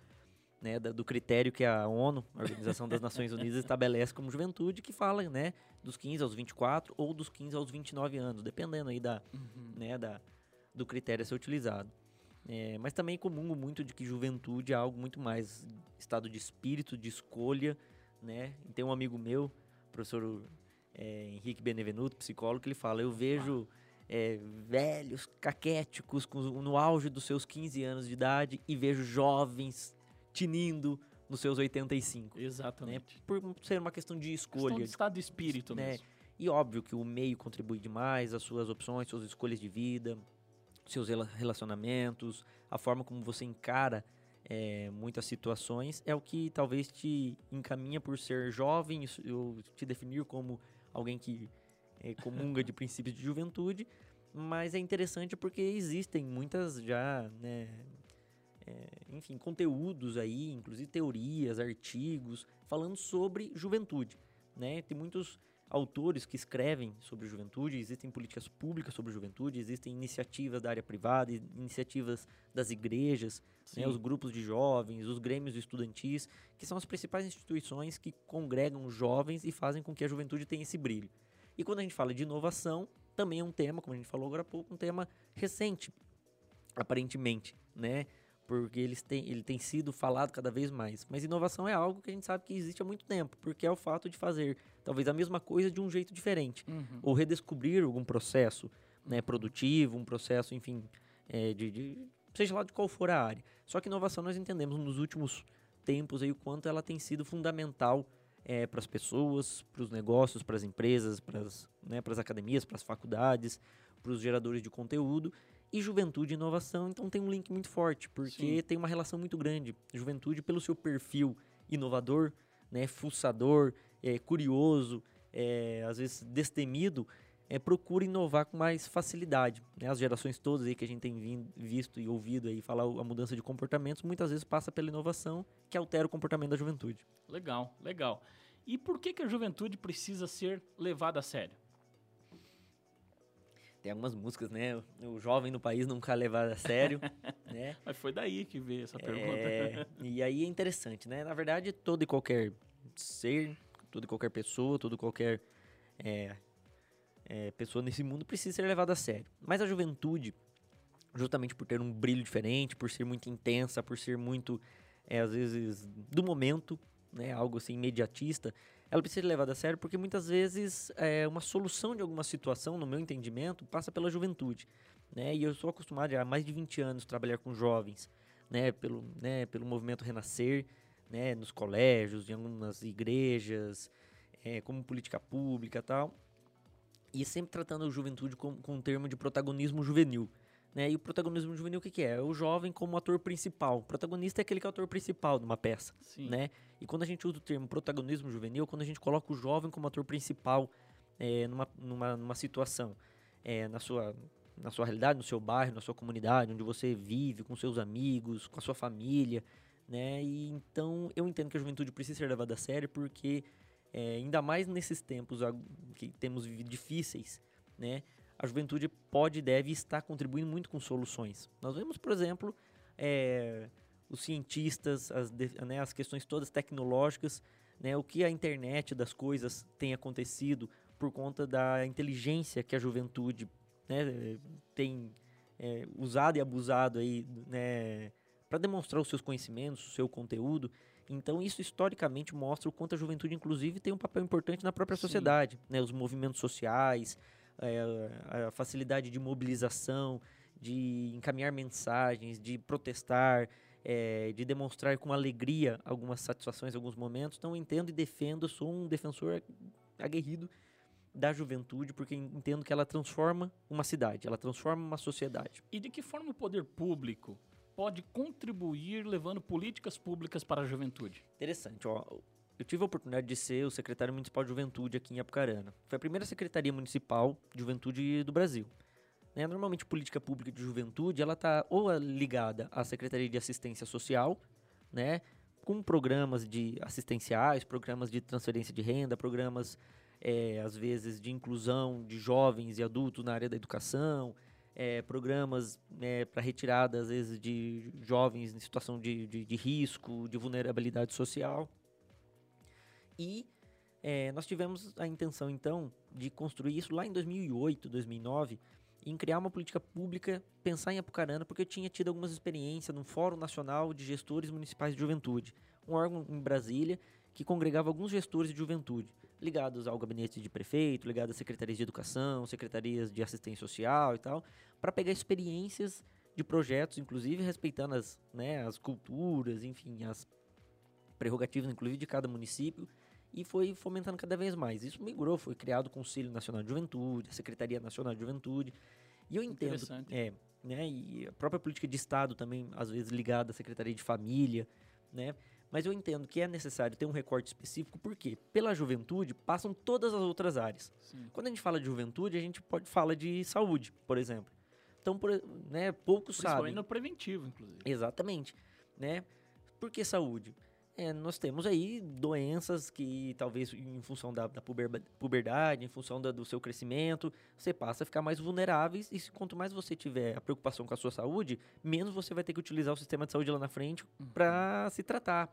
né, 0.62 0.80
do 0.80 1.06
critério 1.06 1.52
que 1.52 1.64
a 1.64 1.88
ONU, 1.88 2.24
a 2.36 2.42
Organização 2.42 2.88
das 2.88 3.00
Nações 3.00 3.32
Unidas, 3.32 3.60
estabelece 3.60 4.14
como 4.14 4.30
juventude, 4.30 4.82
que 4.82 4.92
fala, 4.92 5.28
né, 5.30 5.54
dos 5.84 5.96
15 5.96 6.24
aos 6.24 6.34
24 6.34 6.94
ou 6.98 7.14
dos 7.14 7.30
15 7.30 7.56
aos 7.56 7.72
29 7.72 8.18
anos, 8.18 8.44
dependendo 8.44 8.90
aí 8.90 9.00
da, 9.00 9.22
né, 9.76 9.98
da, 9.98 10.20
do 10.74 10.86
critério 10.86 11.24
a 11.24 11.26
ser 11.26 11.36
utilizado. 11.36 11.92
É, 12.48 12.78
mas 12.80 12.94
também 12.94 13.18
comungo 13.18 13.56
muito 13.56 13.84
de 13.84 13.94
que 13.94 14.04
juventude 14.04 14.74
é 14.74 14.76
algo 14.76 14.98
muito 14.98 15.20
mais 15.20 15.68
estado 16.00 16.28
de 16.28 16.38
espírito, 16.38 16.98
de 16.98 17.08
escolha, 17.08 17.78
né? 18.22 18.54
E 18.68 18.74
tem 18.74 18.84
um 18.84 18.92
amigo 18.92 19.20
meu, 19.20 19.52
professor 19.92 20.44
é, 20.96 21.30
Henrique 21.36 21.62
Benevenuto, 21.62 22.18
psicólogo, 22.18 22.62
que 22.62 22.70
ele 22.70 22.76
fala, 22.76 23.02
eu 23.02 23.12
vejo 23.12 23.68
é, 24.08 24.40
velhos, 24.68 25.28
caquéticos, 25.40 26.26
com, 26.26 26.40
no 26.42 26.76
auge 26.76 27.08
dos 27.08 27.26
seus 27.26 27.46
15 27.46 27.84
anos 27.84 28.08
de 28.08 28.14
idade 28.14 28.60
e 28.68 28.76
vejo 28.76 29.04
jovens 29.04 29.96
tinindo 30.40 31.00
nos 31.30 31.42
seus 31.42 31.58
85, 31.58 32.38
né? 32.38 32.44
Exatamente. 32.46 33.22
Por 33.24 33.56
ser 33.62 33.80
uma 33.80 33.92
questão 33.92 34.18
de 34.18 34.30
Questão 34.30 34.58
escolha, 34.60 34.76
de 34.76 34.84
estado 34.84 35.14
de 35.14 35.20
espírito 35.20 35.76
né? 35.76 35.88
mesmo. 35.88 36.06
E 36.40 36.48
óbvio 36.48 36.82
que 36.82 36.96
o 36.96 37.04
meio 37.04 37.36
contribui 37.36 37.80
demais, 37.80 38.34
as 38.34 38.42
suas 38.42 38.70
opções, 38.70 39.10
suas 39.10 39.24
escolhas 39.24 39.60
de 39.60 39.68
vida, 39.68 40.18
seus 40.86 41.10
rela- 41.10 41.30
relacionamentos, 41.36 42.46
a 42.72 42.78
forma 42.78 43.04
como 43.04 43.22
você 43.24 43.44
encara 43.44 44.04
eh, 44.50 44.90
muitas 44.92 45.26
situações 45.26 46.02
é 46.06 46.16
o 46.16 46.22
que 46.22 46.50
talvez 46.52 46.88
te 46.90 47.38
encaminha 47.52 48.00
por 48.00 48.18
ser 48.18 48.52
jovem, 48.52 49.06
eu 49.24 49.62
te 49.76 49.86
definir 49.86 50.24
como 50.24 50.60
alguém 50.94 51.18
que 51.20 51.50
eh, 52.00 52.16
comunga 52.16 52.64
de 52.64 52.72
princípios 52.74 53.14
de 53.14 53.22
juventude, 53.22 53.86
mas 54.34 54.74
é 54.74 54.80
interessante 54.80 55.36
porque 55.36 55.62
existem 55.62 56.24
muitas 56.26 56.82
já, 56.82 57.30
né, 57.42 57.68
enfim, 59.10 59.38
conteúdos 59.38 60.18
aí, 60.18 60.52
inclusive 60.52 60.90
teorias, 60.90 61.60
artigos, 61.60 62.46
falando 62.66 62.96
sobre 62.96 63.52
juventude, 63.56 64.18
né? 64.56 64.82
Tem 64.82 64.98
muitos 64.98 65.40
autores 65.70 66.26
que 66.26 66.36
escrevem 66.36 66.96
sobre 67.00 67.28
juventude, 67.28 67.78
existem 67.78 68.10
políticas 68.10 68.48
públicas 68.48 68.94
sobre 68.94 69.14
juventude, 69.14 69.60
existem 69.60 69.94
iniciativas 69.94 70.64
da 70.64 70.70
área 70.72 70.82
privada, 70.82 71.32
iniciativas 71.32 72.28
das 72.54 72.72
igrejas, 72.72 73.42
né, 73.78 73.88
os 73.88 73.98
grupos 73.98 74.34
de 74.34 74.42
jovens, 74.42 75.06
os 75.06 75.20
grêmios 75.20 75.56
estudantis, 75.56 76.28
que 76.58 76.66
são 76.66 76.76
as 76.76 76.86
principais 76.86 77.26
instituições 77.26 78.00
que 78.00 78.12
congregam 78.26 78.90
jovens 78.90 79.44
e 79.44 79.52
fazem 79.52 79.84
com 79.84 79.94
que 79.94 80.04
a 80.04 80.08
juventude 80.08 80.46
tenha 80.46 80.64
esse 80.64 80.78
brilho. 80.78 81.10
E 81.56 81.64
quando 81.64 81.80
a 81.80 81.82
gente 81.84 81.94
fala 81.94 82.14
de 82.14 82.24
inovação, 82.24 82.88
também 83.16 83.42
é 83.42 83.44
um 83.44 83.52
tema, 83.52 83.82
como 83.82 83.94
a 83.94 83.98
gente 83.98 84.08
falou 84.08 84.28
agora 84.28 84.42
há 84.42 84.46
pouco, 84.46 84.74
um 84.74 84.78
tema 84.78 85.08
recente, 85.36 85.94
aparentemente, 86.76 87.56
né? 87.76 88.08
Porque 88.50 88.80
eles 88.80 89.04
têm, 89.04 89.30
ele 89.30 89.44
tem 89.44 89.60
sido 89.60 89.94
falado 89.94 90.32
cada 90.32 90.50
vez 90.50 90.72
mais. 90.72 91.06
Mas 91.08 91.24
inovação 91.24 91.70
é 91.70 91.74
algo 91.74 92.02
que 92.02 92.10
a 92.10 92.14
gente 92.14 92.26
sabe 92.26 92.44
que 92.46 92.54
existe 92.56 92.82
há 92.82 92.86
muito 92.86 93.06
tempo, 93.06 93.38
porque 93.42 93.64
é 93.64 93.70
o 93.72 93.76
fato 93.76 94.10
de 94.10 94.18
fazer 94.18 94.58
talvez 94.84 95.08
a 95.08 95.14
mesma 95.14 95.40
coisa 95.40 95.70
de 95.70 95.80
um 95.80 95.88
jeito 95.88 96.12
diferente 96.16 96.66
Uhum. 96.68 96.84
ou 97.04 97.14
redescobrir 97.14 97.84
algum 97.84 98.04
processo 98.04 98.70
né, 99.06 99.22
produtivo, 99.22 99.96
um 99.96 100.04
processo, 100.04 100.56
enfim, 100.56 100.84
é, 101.28 101.54
de, 101.54 101.70
de- 101.70 101.98
seja 102.34 102.56
lá 102.56 102.64
de 102.64 102.74
qual 102.74 102.88
for 102.88 103.12
a 103.12 103.24
área. 103.24 103.44
Só 103.68 103.80
que 103.80 103.88
inovação 103.88 104.24
nós 104.24 104.36
entendemos 104.36 104.80
nos 104.80 104.98
últimos 104.98 105.46
tempos 105.86 106.24
aí 106.24 106.32
o 106.32 106.36
quanto 106.36 106.68
ela 106.68 106.82
tem 106.82 106.98
sido 106.98 107.24
fundamental 107.24 108.04
para 108.72 108.80
as 108.80 108.88
pessoas, 108.88 109.62
para 109.72 109.84
os 109.84 109.92
negócios, 109.92 110.42
para 110.42 110.56
as 110.56 110.64
empresas, 110.64 111.20
para 111.20 111.42
as 111.42 111.70
né, 111.84 112.00
academias, 112.18 112.66
para 112.66 112.78
as 112.78 112.82
faculdades, 112.84 113.60
para 114.02 114.12
os 114.12 114.22
geradores 114.22 114.64
de 114.64 114.72
conteúdo. 114.72 115.32
E 115.72 115.82
juventude 115.82 116.34
e 116.34 116.36
inovação, 116.36 116.90
então 116.90 117.10
tem 117.10 117.22
um 117.22 117.30
link 117.30 117.52
muito 117.52 117.70
forte, 117.70 118.10
porque 118.10 118.58
Sim. 118.58 118.62
tem 118.64 118.78
uma 118.78 118.88
relação 118.88 119.20
muito 119.20 119.38
grande. 119.38 119.76
Juventude, 119.94 120.42
pelo 120.42 120.60
seu 120.60 120.76
perfil 120.76 121.38
inovador, 121.70 122.32
né, 122.72 122.88
fuçador, 122.88 123.74
é, 124.02 124.18
curioso, 124.18 125.04
é, 125.32 125.84
às 125.88 126.00
vezes 126.00 126.24
destemido, 126.24 127.08
é, 127.48 127.58
procura 127.60 128.06
inovar 128.06 128.46
com 128.46 128.58
mais 128.58 128.88
facilidade. 128.88 129.62
né? 129.80 129.88
As 129.88 130.00
gerações 130.00 130.38
todas 130.40 130.66
aí 130.66 130.74
que 130.76 130.86
a 130.86 130.88
gente 130.88 131.02
tem 131.02 131.20
vin- 131.20 131.48
visto 131.56 132.00
e 132.00 132.08
ouvido 132.08 132.48
aí 132.48 132.62
falar 132.62 132.84
a 132.84 133.04
mudança 133.04 133.36
de 133.36 133.42
comportamentos, 133.42 134.02
muitas 134.04 134.30
vezes 134.30 134.44
passa 134.44 134.72
pela 134.72 134.88
inovação 134.90 135.46
que 135.70 135.78
altera 135.78 136.06
o 136.06 136.10
comportamento 136.10 136.50
da 136.52 136.58
juventude. 136.58 137.06
Legal, 137.28 137.76
legal. 137.82 138.24
E 138.66 138.78
por 138.78 139.00
que, 139.00 139.14
que 139.14 139.22
a 139.24 139.28
juventude 139.28 139.78
precisa 139.78 140.28
ser 140.28 140.62
levada 140.78 141.20
a 141.20 141.24
sério? 141.24 141.56
Tem 143.82 143.92
algumas 143.92 144.14
músicas, 144.14 144.50
né? 144.50 144.76
O- 145.02 145.20
jovem 145.20 145.52
no 145.52 145.60
país 145.60 145.88
nunca 145.88 146.12
é 146.12 146.16
levado 146.16 146.52
a 146.52 146.58
sério, 146.58 147.00
né? 147.46 147.76
Mas 147.86 147.98
foi 147.98 148.12
daí 148.12 148.46
que 148.46 148.60
veio 148.60 148.84
essa 148.84 149.00
pergunta. 149.00 149.48
É, 149.48 149.86
e 150.04 150.22
aí 150.22 150.44
é 150.44 150.48
interessante, 150.48 151.08
né? 151.08 151.24
Na 151.24 151.34
verdade, 151.34 151.72
todo 151.72 152.04
e 152.04 152.06
qualquer 152.06 152.52
ser, 152.96 153.58
toda 153.90 154.06
e 154.06 154.08
qualquer 154.08 154.30
pessoa, 154.30 154.78
toda 154.78 154.96
e 154.96 154.98
qualquer 154.98 155.42
é, 155.98 156.36
é, 157.26 157.52
pessoa 157.52 157.82
nesse 157.82 158.04
mundo 158.04 158.26
precisa 158.26 158.56
ser 158.56 158.64
levada 158.64 158.92
a 158.92 158.96
sério. 158.96 159.26
Mas 159.40 159.62
a 159.62 159.68
juventude, 159.68 160.34
justamente 161.16 161.56
por 161.56 161.66
ter 161.66 161.80
um 161.80 161.92
brilho 161.92 162.24
diferente, 162.24 162.76
por 162.76 162.90
ser 162.90 163.06
muito 163.06 163.30
intensa, 163.30 163.82
por 163.82 163.98
ser 163.98 164.18
muito, 164.18 164.60
é, 165.08 165.22
às 165.22 165.32
vezes, 165.34 165.86
do 165.86 166.22
momento, 166.22 166.78
né? 167.12 167.32
Algo 167.32 167.58
assim, 167.58 167.74
imediatista, 167.74 168.54
ela 168.90 169.02
precisa 169.02 169.22
ser 169.22 169.28
levada 169.28 169.52
a 169.52 169.56
sério 169.56 169.78
porque 169.78 169.98
muitas 169.98 170.28
vezes 170.28 170.92
é, 170.96 171.28
uma 171.28 171.42
solução 171.42 171.96
de 171.96 172.02
alguma 172.02 172.24
situação, 172.24 172.78
no 172.78 172.88
meu 172.88 173.00
entendimento, 173.00 173.66
passa 173.66 173.92
pela 173.92 174.10
juventude. 174.10 174.68
Né? 175.16 175.36
E 175.36 175.44
eu 175.44 175.54
sou 175.54 175.70
acostumado 175.70 176.14
há 176.16 176.26
mais 176.26 176.44
de 176.44 176.54
20 176.54 176.82
anos 176.82 177.04
a 177.04 177.08
trabalhar 177.08 177.38
com 177.38 177.54
jovens, 177.54 178.10
né? 178.50 178.72
Pelo, 178.72 179.04
né? 179.20 179.46
Pelo 179.48 179.66
movimento 179.66 180.04
Renascer, 180.04 180.66
né? 181.10 181.36
Nos 181.36 181.52
colégios, 181.52 182.30
em 182.30 182.34
algumas 182.34 182.84
igrejas, 182.84 183.90
é, 184.44 184.62
como 184.62 184.84
política 184.84 185.20
pública 185.20 185.82
tal. 185.82 186.14
E 187.12 187.26
sempre 187.26 187.52
tratando 187.52 187.86
a 187.86 187.90
juventude 187.90 188.36
com, 188.36 188.56
com 188.58 188.76
um 188.76 188.82
termo 188.82 189.08
de 189.08 189.16
protagonismo 189.16 189.84
juvenil. 189.84 190.30
Né? 190.74 190.92
E 190.92 190.96
o 190.96 191.00
protagonismo 191.00 191.56
juvenil 191.56 191.80
o 191.80 191.82
que, 191.82 191.90
que 191.90 192.04
é? 192.04 192.18
É 192.18 192.22
o 192.22 192.34
jovem 192.34 192.72
como 192.72 192.96
ator 192.96 193.18
principal. 193.20 193.80
O 193.80 193.84
protagonista 193.84 194.42
é 194.42 194.44
aquele 194.44 194.60
que 194.60 194.68
é 194.68 194.70
o 194.70 194.72
ator 194.72 194.88
principal 194.88 195.40
de 195.40 195.46
uma 195.46 195.58
peça 195.58 195.94
Sim. 196.02 196.30
né? 196.30 196.50
E 196.80 196.86
quando 196.86 197.04
a 197.04 197.06
gente 197.06 197.28
usa 197.28 197.38
o 197.38 197.42
termo 197.42 197.68
protagonismo 197.68 198.30
juvenil, 198.30 198.66
quando 198.68 198.84
a 198.84 198.86
gente 198.86 199.00
coloca 199.00 199.34
o 199.34 199.36
jovem 199.36 199.70
como 199.72 199.88
ator 199.88 200.04
principal 200.04 200.70
é, 201.20 201.48
numa, 201.48 201.68
numa, 201.78 202.18
numa 202.18 202.36
situação, 202.36 202.96
é, 203.44 203.68
na, 203.68 203.80
sua, 203.80 204.16
na 204.58 204.72
sua 204.72 204.86
realidade, 204.86 205.18
no 205.18 205.24
seu 205.24 205.40
bairro, 205.40 205.74
na 205.74 205.82
sua 205.82 205.94
comunidade, 205.94 206.54
onde 206.54 206.64
você 206.64 206.96
vive, 206.96 207.44
com 207.44 207.56
seus 207.56 207.78
amigos, 207.78 208.48
com 208.48 208.60
a 208.60 208.62
sua 208.62 208.74
família, 208.74 209.44
né? 209.88 210.24
E 210.24 210.50
então 210.52 211.12
eu 211.16 211.28
entendo 211.28 211.50
que 211.50 211.58
a 211.58 211.60
juventude 211.60 211.92
precisa 211.92 212.20
ser 212.20 212.30
levada 212.30 212.54
a 212.54 212.58
sério 212.58 212.88
porque 212.88 213.44
é, 213.92 214.16
ainda 214.16 214.42
mais 214.42 214.68
nesses 214.68 215.02
tempos 215.02 215.42
que 215.96 216.10
temos 216.10 216.48
difíceis, 216.66 217.42
né? 217.78 218.04
A 218.40 218.48
juventude 218.48 218.88
pode 218.88 219.40
e 219.40 219.42
deve 219.42 219.70
estar 219.70 220.02
contribuindo 220.02 220.48
muito 220.48 220.70
com 220.70 220.80
soluções. 220.80 221.50
Nós 221.62 221.76
vemos, 221.76 221.98
por 221.98 222.14
exemplo, 222.14 222.56
é, 222.98 223.70
os 224.10 224.22
cientistas, 224.22 225.12
as, 225.12 225.30
né, 225.32 225.80
as 225.80 225.92
questões 225.92 226.26
todas 226.26 226.50
tecnológicas, 226.50 227.44
né, 227.80 227.98
o 227.98 228.04
que 228.04 228.24
a 228.24 228.30
internet 228.30 228.96
das 228.96 229.14
coisas 229.14 229.66
tem 229.78 229.94
acontecido 229.94 230.70
por 230.98 231.12
conta 231.12 231.46
da 231.46 231.86
inteligência 231.86 232.64
que 232.64 232.76
a 232.76 232.80
juventude 232.80 233.48
né, 233.88 234.38
tem 234.74 235.12
é, 235.60 235.86
usado 235.98 236.38
e 236.38 236.42
abusado 236.42 237.00
aí, 237.00 237.26
né, 237.46 238.12
para 238.50 238.58
demonstrar 238.58 239.02
os 239.02 239.08
seus 239.08 239.22
conhecimentos, 239.22 239.86
o 239.86 239.92
seu 239.92 240.10
conteúdo. 240.10 240.72
Então, 241.10 241.42
isso 241.42 241.62
historicamente 241.62 242.36
mostra 242.36 242.70
o 242.70 242.72
quanto 242.72 242.96
a 242.96 242.98
juventude, 242.98 243.34
inclusive, 243.34 243.80
tem 243.80 243.92
um 243.92 243.98
papel 243.98 244.24
importante 244.24 244.64
na 244.64 244.72
própria 244.72 244.96
Sim. 244.96 245.02
sociedade. 245.02 245.60
Né? 245.70 245.82
Os 245.82 245.92
movimentos 245.92 246.40
sociais, 246.40 247.18
é, 247.62 248.48
a 248.48 248.52
facilidade 248.52 249.10
de 249.10 249.20
mobilização, 249.20 250.22
de 250.60 251.12
encaminhar 251.16 251.52
mensagens, 251.52 252.40
de 252.40 252.58
protestar, 252.58 253.50
é, 253.84 254.32
de 254.34 254.44
demonstrar 254.44 254.98
com 254.98 255.14
alegria 255.14 255.80
algumas 255.86 256.22
satisfações, 256.22 256.76
alguns 256.76 256.96
momentos. 256.96 257.38
Então, 257.38 257.56
entendo 257.56 257.90
e 257.90 257.94
defendo, 257.94 258.48
sou 258.48 258.72
um 258.72 258.88
defensor 258.88 259.42
aguerrido 259.98 260.50
da 261.14 261.34
juventude, 261.34 261.94
porque 261.94 262.16
entendo 262.16 262.64
que 262.64 262.72
ela 262.72 262.86
transforma 262.86 263.52
uma 263.70 263.84
cidade, 263.84 264.28
ela 264.28 264.38
transforma 264.38 264.86
uma 264.86 264.98
sociedade. 264.98 265.64
E 265.72 265.80
de 265.80 265.90
que 265.90 266.02
forma 266.02 266.32
o 266.32 266.34
poder 266.34 266.64
público 266.64 267.38
pode 267.76 268.02
contribuir 268.02 269.06
levando 269.06 269.42
políticas 269.42 269.98
públicas 269.98 270.44
para 270.44 270.62
a 270.62 270.66
juventude? 270.66 271.26
Interessante. 271.36 271.88
Ó, 271.88 272.04
eu 272.60 272.66
tive 272.66 272.84
a 272.84 272.86
oportunidade 272.86 273.26
de 273.26 273.38
ser 273.38 273.66
o 273.66 273.72
secretário 273.72 274.14
municipal 274.14 274.44
de 274.44 274.50
juventude 274.50 274.98
aqui 274.98 275.16
em 275.16 275.20
Apucarana. 275.20 275.74
Foi 275.88 275.96
a 275.96 276.00
primeira 276.00 276.26
secretaria 276.26 276.74
municipal 276.74 277.38
de 277.54 277.60
juventude 277.62 278.22
do 278.26 278.34
Brasil. 278.34 278.66
Né? 279.34 279.48
Normalmente, 279.48 279.86
política 279.86 280.20
pública 280.20 280.52
de 280.52 280.62
juventude, 280.62 281.22
ela 281.22 281.34
está 281.34 281.66
ou 281.70 281.90
ligada 281.98 282.68
à 282.70 282.84
Secretaria 282.84 283.30
de 283.30 283.38
Assistência 283.38 283.86
Social, 283.86 284.38
né? 284.92 285.22
com 285.64 285.82
programas 285.82 286.46
de 286.46 286.78
assistenciais, 286.82 287.64
programas 287.64 288.12
de 288.12 288.20
transferência 288.20 288.74
de 288.74 288.82
renda, 288.82 289.16
programas, 289.16 289.78
é, 290.20 290.60
às 290.60 290.76
vezes, 290.76 291.22
de 291.22 291.32
inclusão 291.32 292.04
de 292.06 292.18
jovens 292.18 292.78
e 292.78 292.84
adultos 292.84 293.24
na 293.24 293.34
área 293.34 293.48
da 293.48 293.56
educação, 293.56 294.36
é, 294.76 295.02
programas 295.02 295.80
é, 296.02 296.26
para 296.26 296.42
retirada, 296.42 297.00
às 297.00 297.08
vezes, 297.08 297.40
de 297.40 297.94
jovens 298.02 298.54
em 298.54 298.60
situação 298.60 299.00
de, 299.00 299.28
de, 299.28 299.46
de 299.46 299.56
risco, 299.56 300.28
de 300.28 300.38
vulnerabilidade 300.38 301.14
social. 301.14 301.70
E 303.20 303.46
é, 304.02 304.32
nós 304.32 304.48
tivemos 304.48 304.94
a 304.98 305.06
intenção, 305.06 305.50
então, 305.50 305.92
de 306.10 306.30
construir 306.30 306.78
isso 306.78 306.96
lá 306.96 307.06
em 307.06 307.12
2008, 307.12 307.90
2009, 307.90 308.58
em 309.06 309.18
criar 309.18 309.40
uma 309.40 309.52
política 309.52 309.78
pública, 309.78 310.42
pensar 310.64 310.94
em 310.94 311.00
Apucarana, 311.00 311.44
porque 311.44 311.64
eu 311.64 311.66
tinha 311.66 311.90
tido 311.90 312.08
algumas 312.08 312.32
experiências 312.32 312.96
no 312.96 313.04
Fórum 313.04 313.36
Nacional 313.36 313.94
de 313.94 314.06
Gestores 314.06 314.50
Municipais 314.50 314.94
de 314.94 315.00
Juventude, 315.02 315.54
um 315.86 315.96
órgão 315.96 316.26
em 316.30 316.40
Brasília 316.40 316.98
que 317.34 317.44
congregava 317.44 317.90
alguns 317.90 318.10
gestores 318.10 318.52
de 318.52 318.58
juventude, 318.58 319.10
ligados 319.42 319.86
ao 319.86 319.98
gabinete 319.98 320.42
de 320.42 320.50
prefeito, 320.50 321.06
ligados 321.06 321.32
às 321.32 321.38
secretarias 321.38 321.78
de 321.78 321.84
educação, 321.84 322.46
secretarias 322.46 323.12
de 323.12 323.22
assistência 323.22 323.60
social 323.60 324.16
e 324.16 324.18
tal, 324.18 324.44
para 324.80 324.94
pegar 324.94 325.12
experiências 325.12 326.06
de 326.36 326.44
projetos, 326.44 326.98
inclusive 326.98 327.44
respeitando 327.44 327.96
as, 327.96 328.18
né, 328.34 328.66
as 328.66 328.78
culturas, 328.78 329.64
enfim, 329.64 330.06
as 330.06 330.28
prerrogativas, 331.18 331.70
inclusive, 331.70 331.98
de 331.98 332.08
cada 332.08 332.28
município, 332.28 332.88
e 333.34 333.44
foi 333.44 333.74
fomentando 333.74 334.18
cada 334.18 334.36
vez 334.36 334.56
mais. 334.56 334.84
Isso 334.84 335.02
migrou, 335.02 335.38
foi 335.38 335.56
criado 335.56 335.88
o 335.88 335.90
Conselho 335.90 336.32
Nacional 336.32 336.64
de 336.64 336.70
Juventude, 336.70 337.30
a 337.30 337.34
Secretaria 337.34 337.80
Nacional 337.80 338.14
de 338.14 338.20
Juventude. 338.20 338.74
E 339.30 339.36
eu 339.36 339.44
entendo, 339.44 339.76
é, 340.10 340.34
né, 340.64 340.88
e 340.88 341.28
a 341.28 341.32
própria 341.32 341.60
política 341.60 341.88
de 341.88 341.96
Estado 341.96 342.34
também, 342.34 342.70
às 342.76 342.90
vezes 342.90 343.12
ligada 343.12 343.52
à 343.52 343.54
Secretaria 343.54 343.94
de 343.94 344.02
Família, 344.02 344.68
né? 345.14 345.36
Mas 345.72 345.86
eu 345.86 345.94
entendo 345.94 346.28
que 346.28 346.42
é 346.42 346.48
necessário 346.48 346.98
ter 346.98 347.06
um 347.06 347.12
recorte 347.12 347.48
específico, 347.48 348.00
porque 348.00 348.36
pela 348.52 348.74
juventude 348.74 349.36
passam 349.36 349.72
todas 349.72 350.14
as 350.16 350.20
outras 350.20 350.58
áreas. 350.58 350.92
Sim. 351.00 351.30
Quando 351.32 351.46
a 351.46 351.50
gente 351.50 351.62
fala 351.62 351.80
de 351.80 351.86
juventude, 351.86 352.38
a 352.38 352.42
gente 352.42 352.60
pode 352.60 352.90
falar 352.90 353.14
de 353.14 353.44
saúde, 353.46 353.94
por 354.08 354.18
exemplo. 354.18 354.52
Então, 355.00 355.18
por, 355.18 355.42
né, 355.70 355.92
poucos 355.92 356.38
sabem. 356.38 356.74
no 356.74 356.84
preventivo, 356.84 357.48
inclusive. 357.48 357.80
Exatamente, 357.86 358.56
né? 358.98 359.24
Por 359.80 359.92
que 359.92 360.04
saúde? 360.04 360.56
É, 361.00 361.14
nós 361.14 361.38
temos 361.38 361.66
aí 361.66 362.02
doenças 362.02 362.90
que 362.90 363.34
talvez 363.38 363.74
em 363.74 364.02
função 364.02 364.34
da, 364.34 364.48
da 364.48 364.62
puberdade, 365.18 365.86
em 365.86 365.88
função 365.88 366.20
da, 366.20 366.30
do 366.30 366.44
seu 366.44 366.60
crescimento, 366.60 367.32
você 367.58 367.72
passa 367.72 368.04
a 368.04 368.06
ficar 368.06 368.22
mais 368.22 368.38
vulneráveis 368.38 369.10
e 369.10 369.32
quanto 369.32 369.56
mais 369.56 369.72
você 369.72 369.96
tiver 369.96 370.36
a 370.36 370.42
preocupação 370.42 370.86
com 370.86 370.94
a 370.94 370.98
sua 370.98 371.10
saúde, 371.10 371.58
menos 371.82 372.14
você 372.14 372.34
vai 372.34 372.44
ter 372.44 372.52
que 372.52 372.60
utilizar 372.60 372.94
o 372.94 372.98
sistema 372.98 373.26
de 373.26 373.32
saúde 373.32 373.50
lá 373.50 373.58
na 373.58 373.70
frente 373.70 374.04
uhum. 374.20 374.28
para 374.34 374.90
se 374.90 375.02
tratar, 375.02 375.50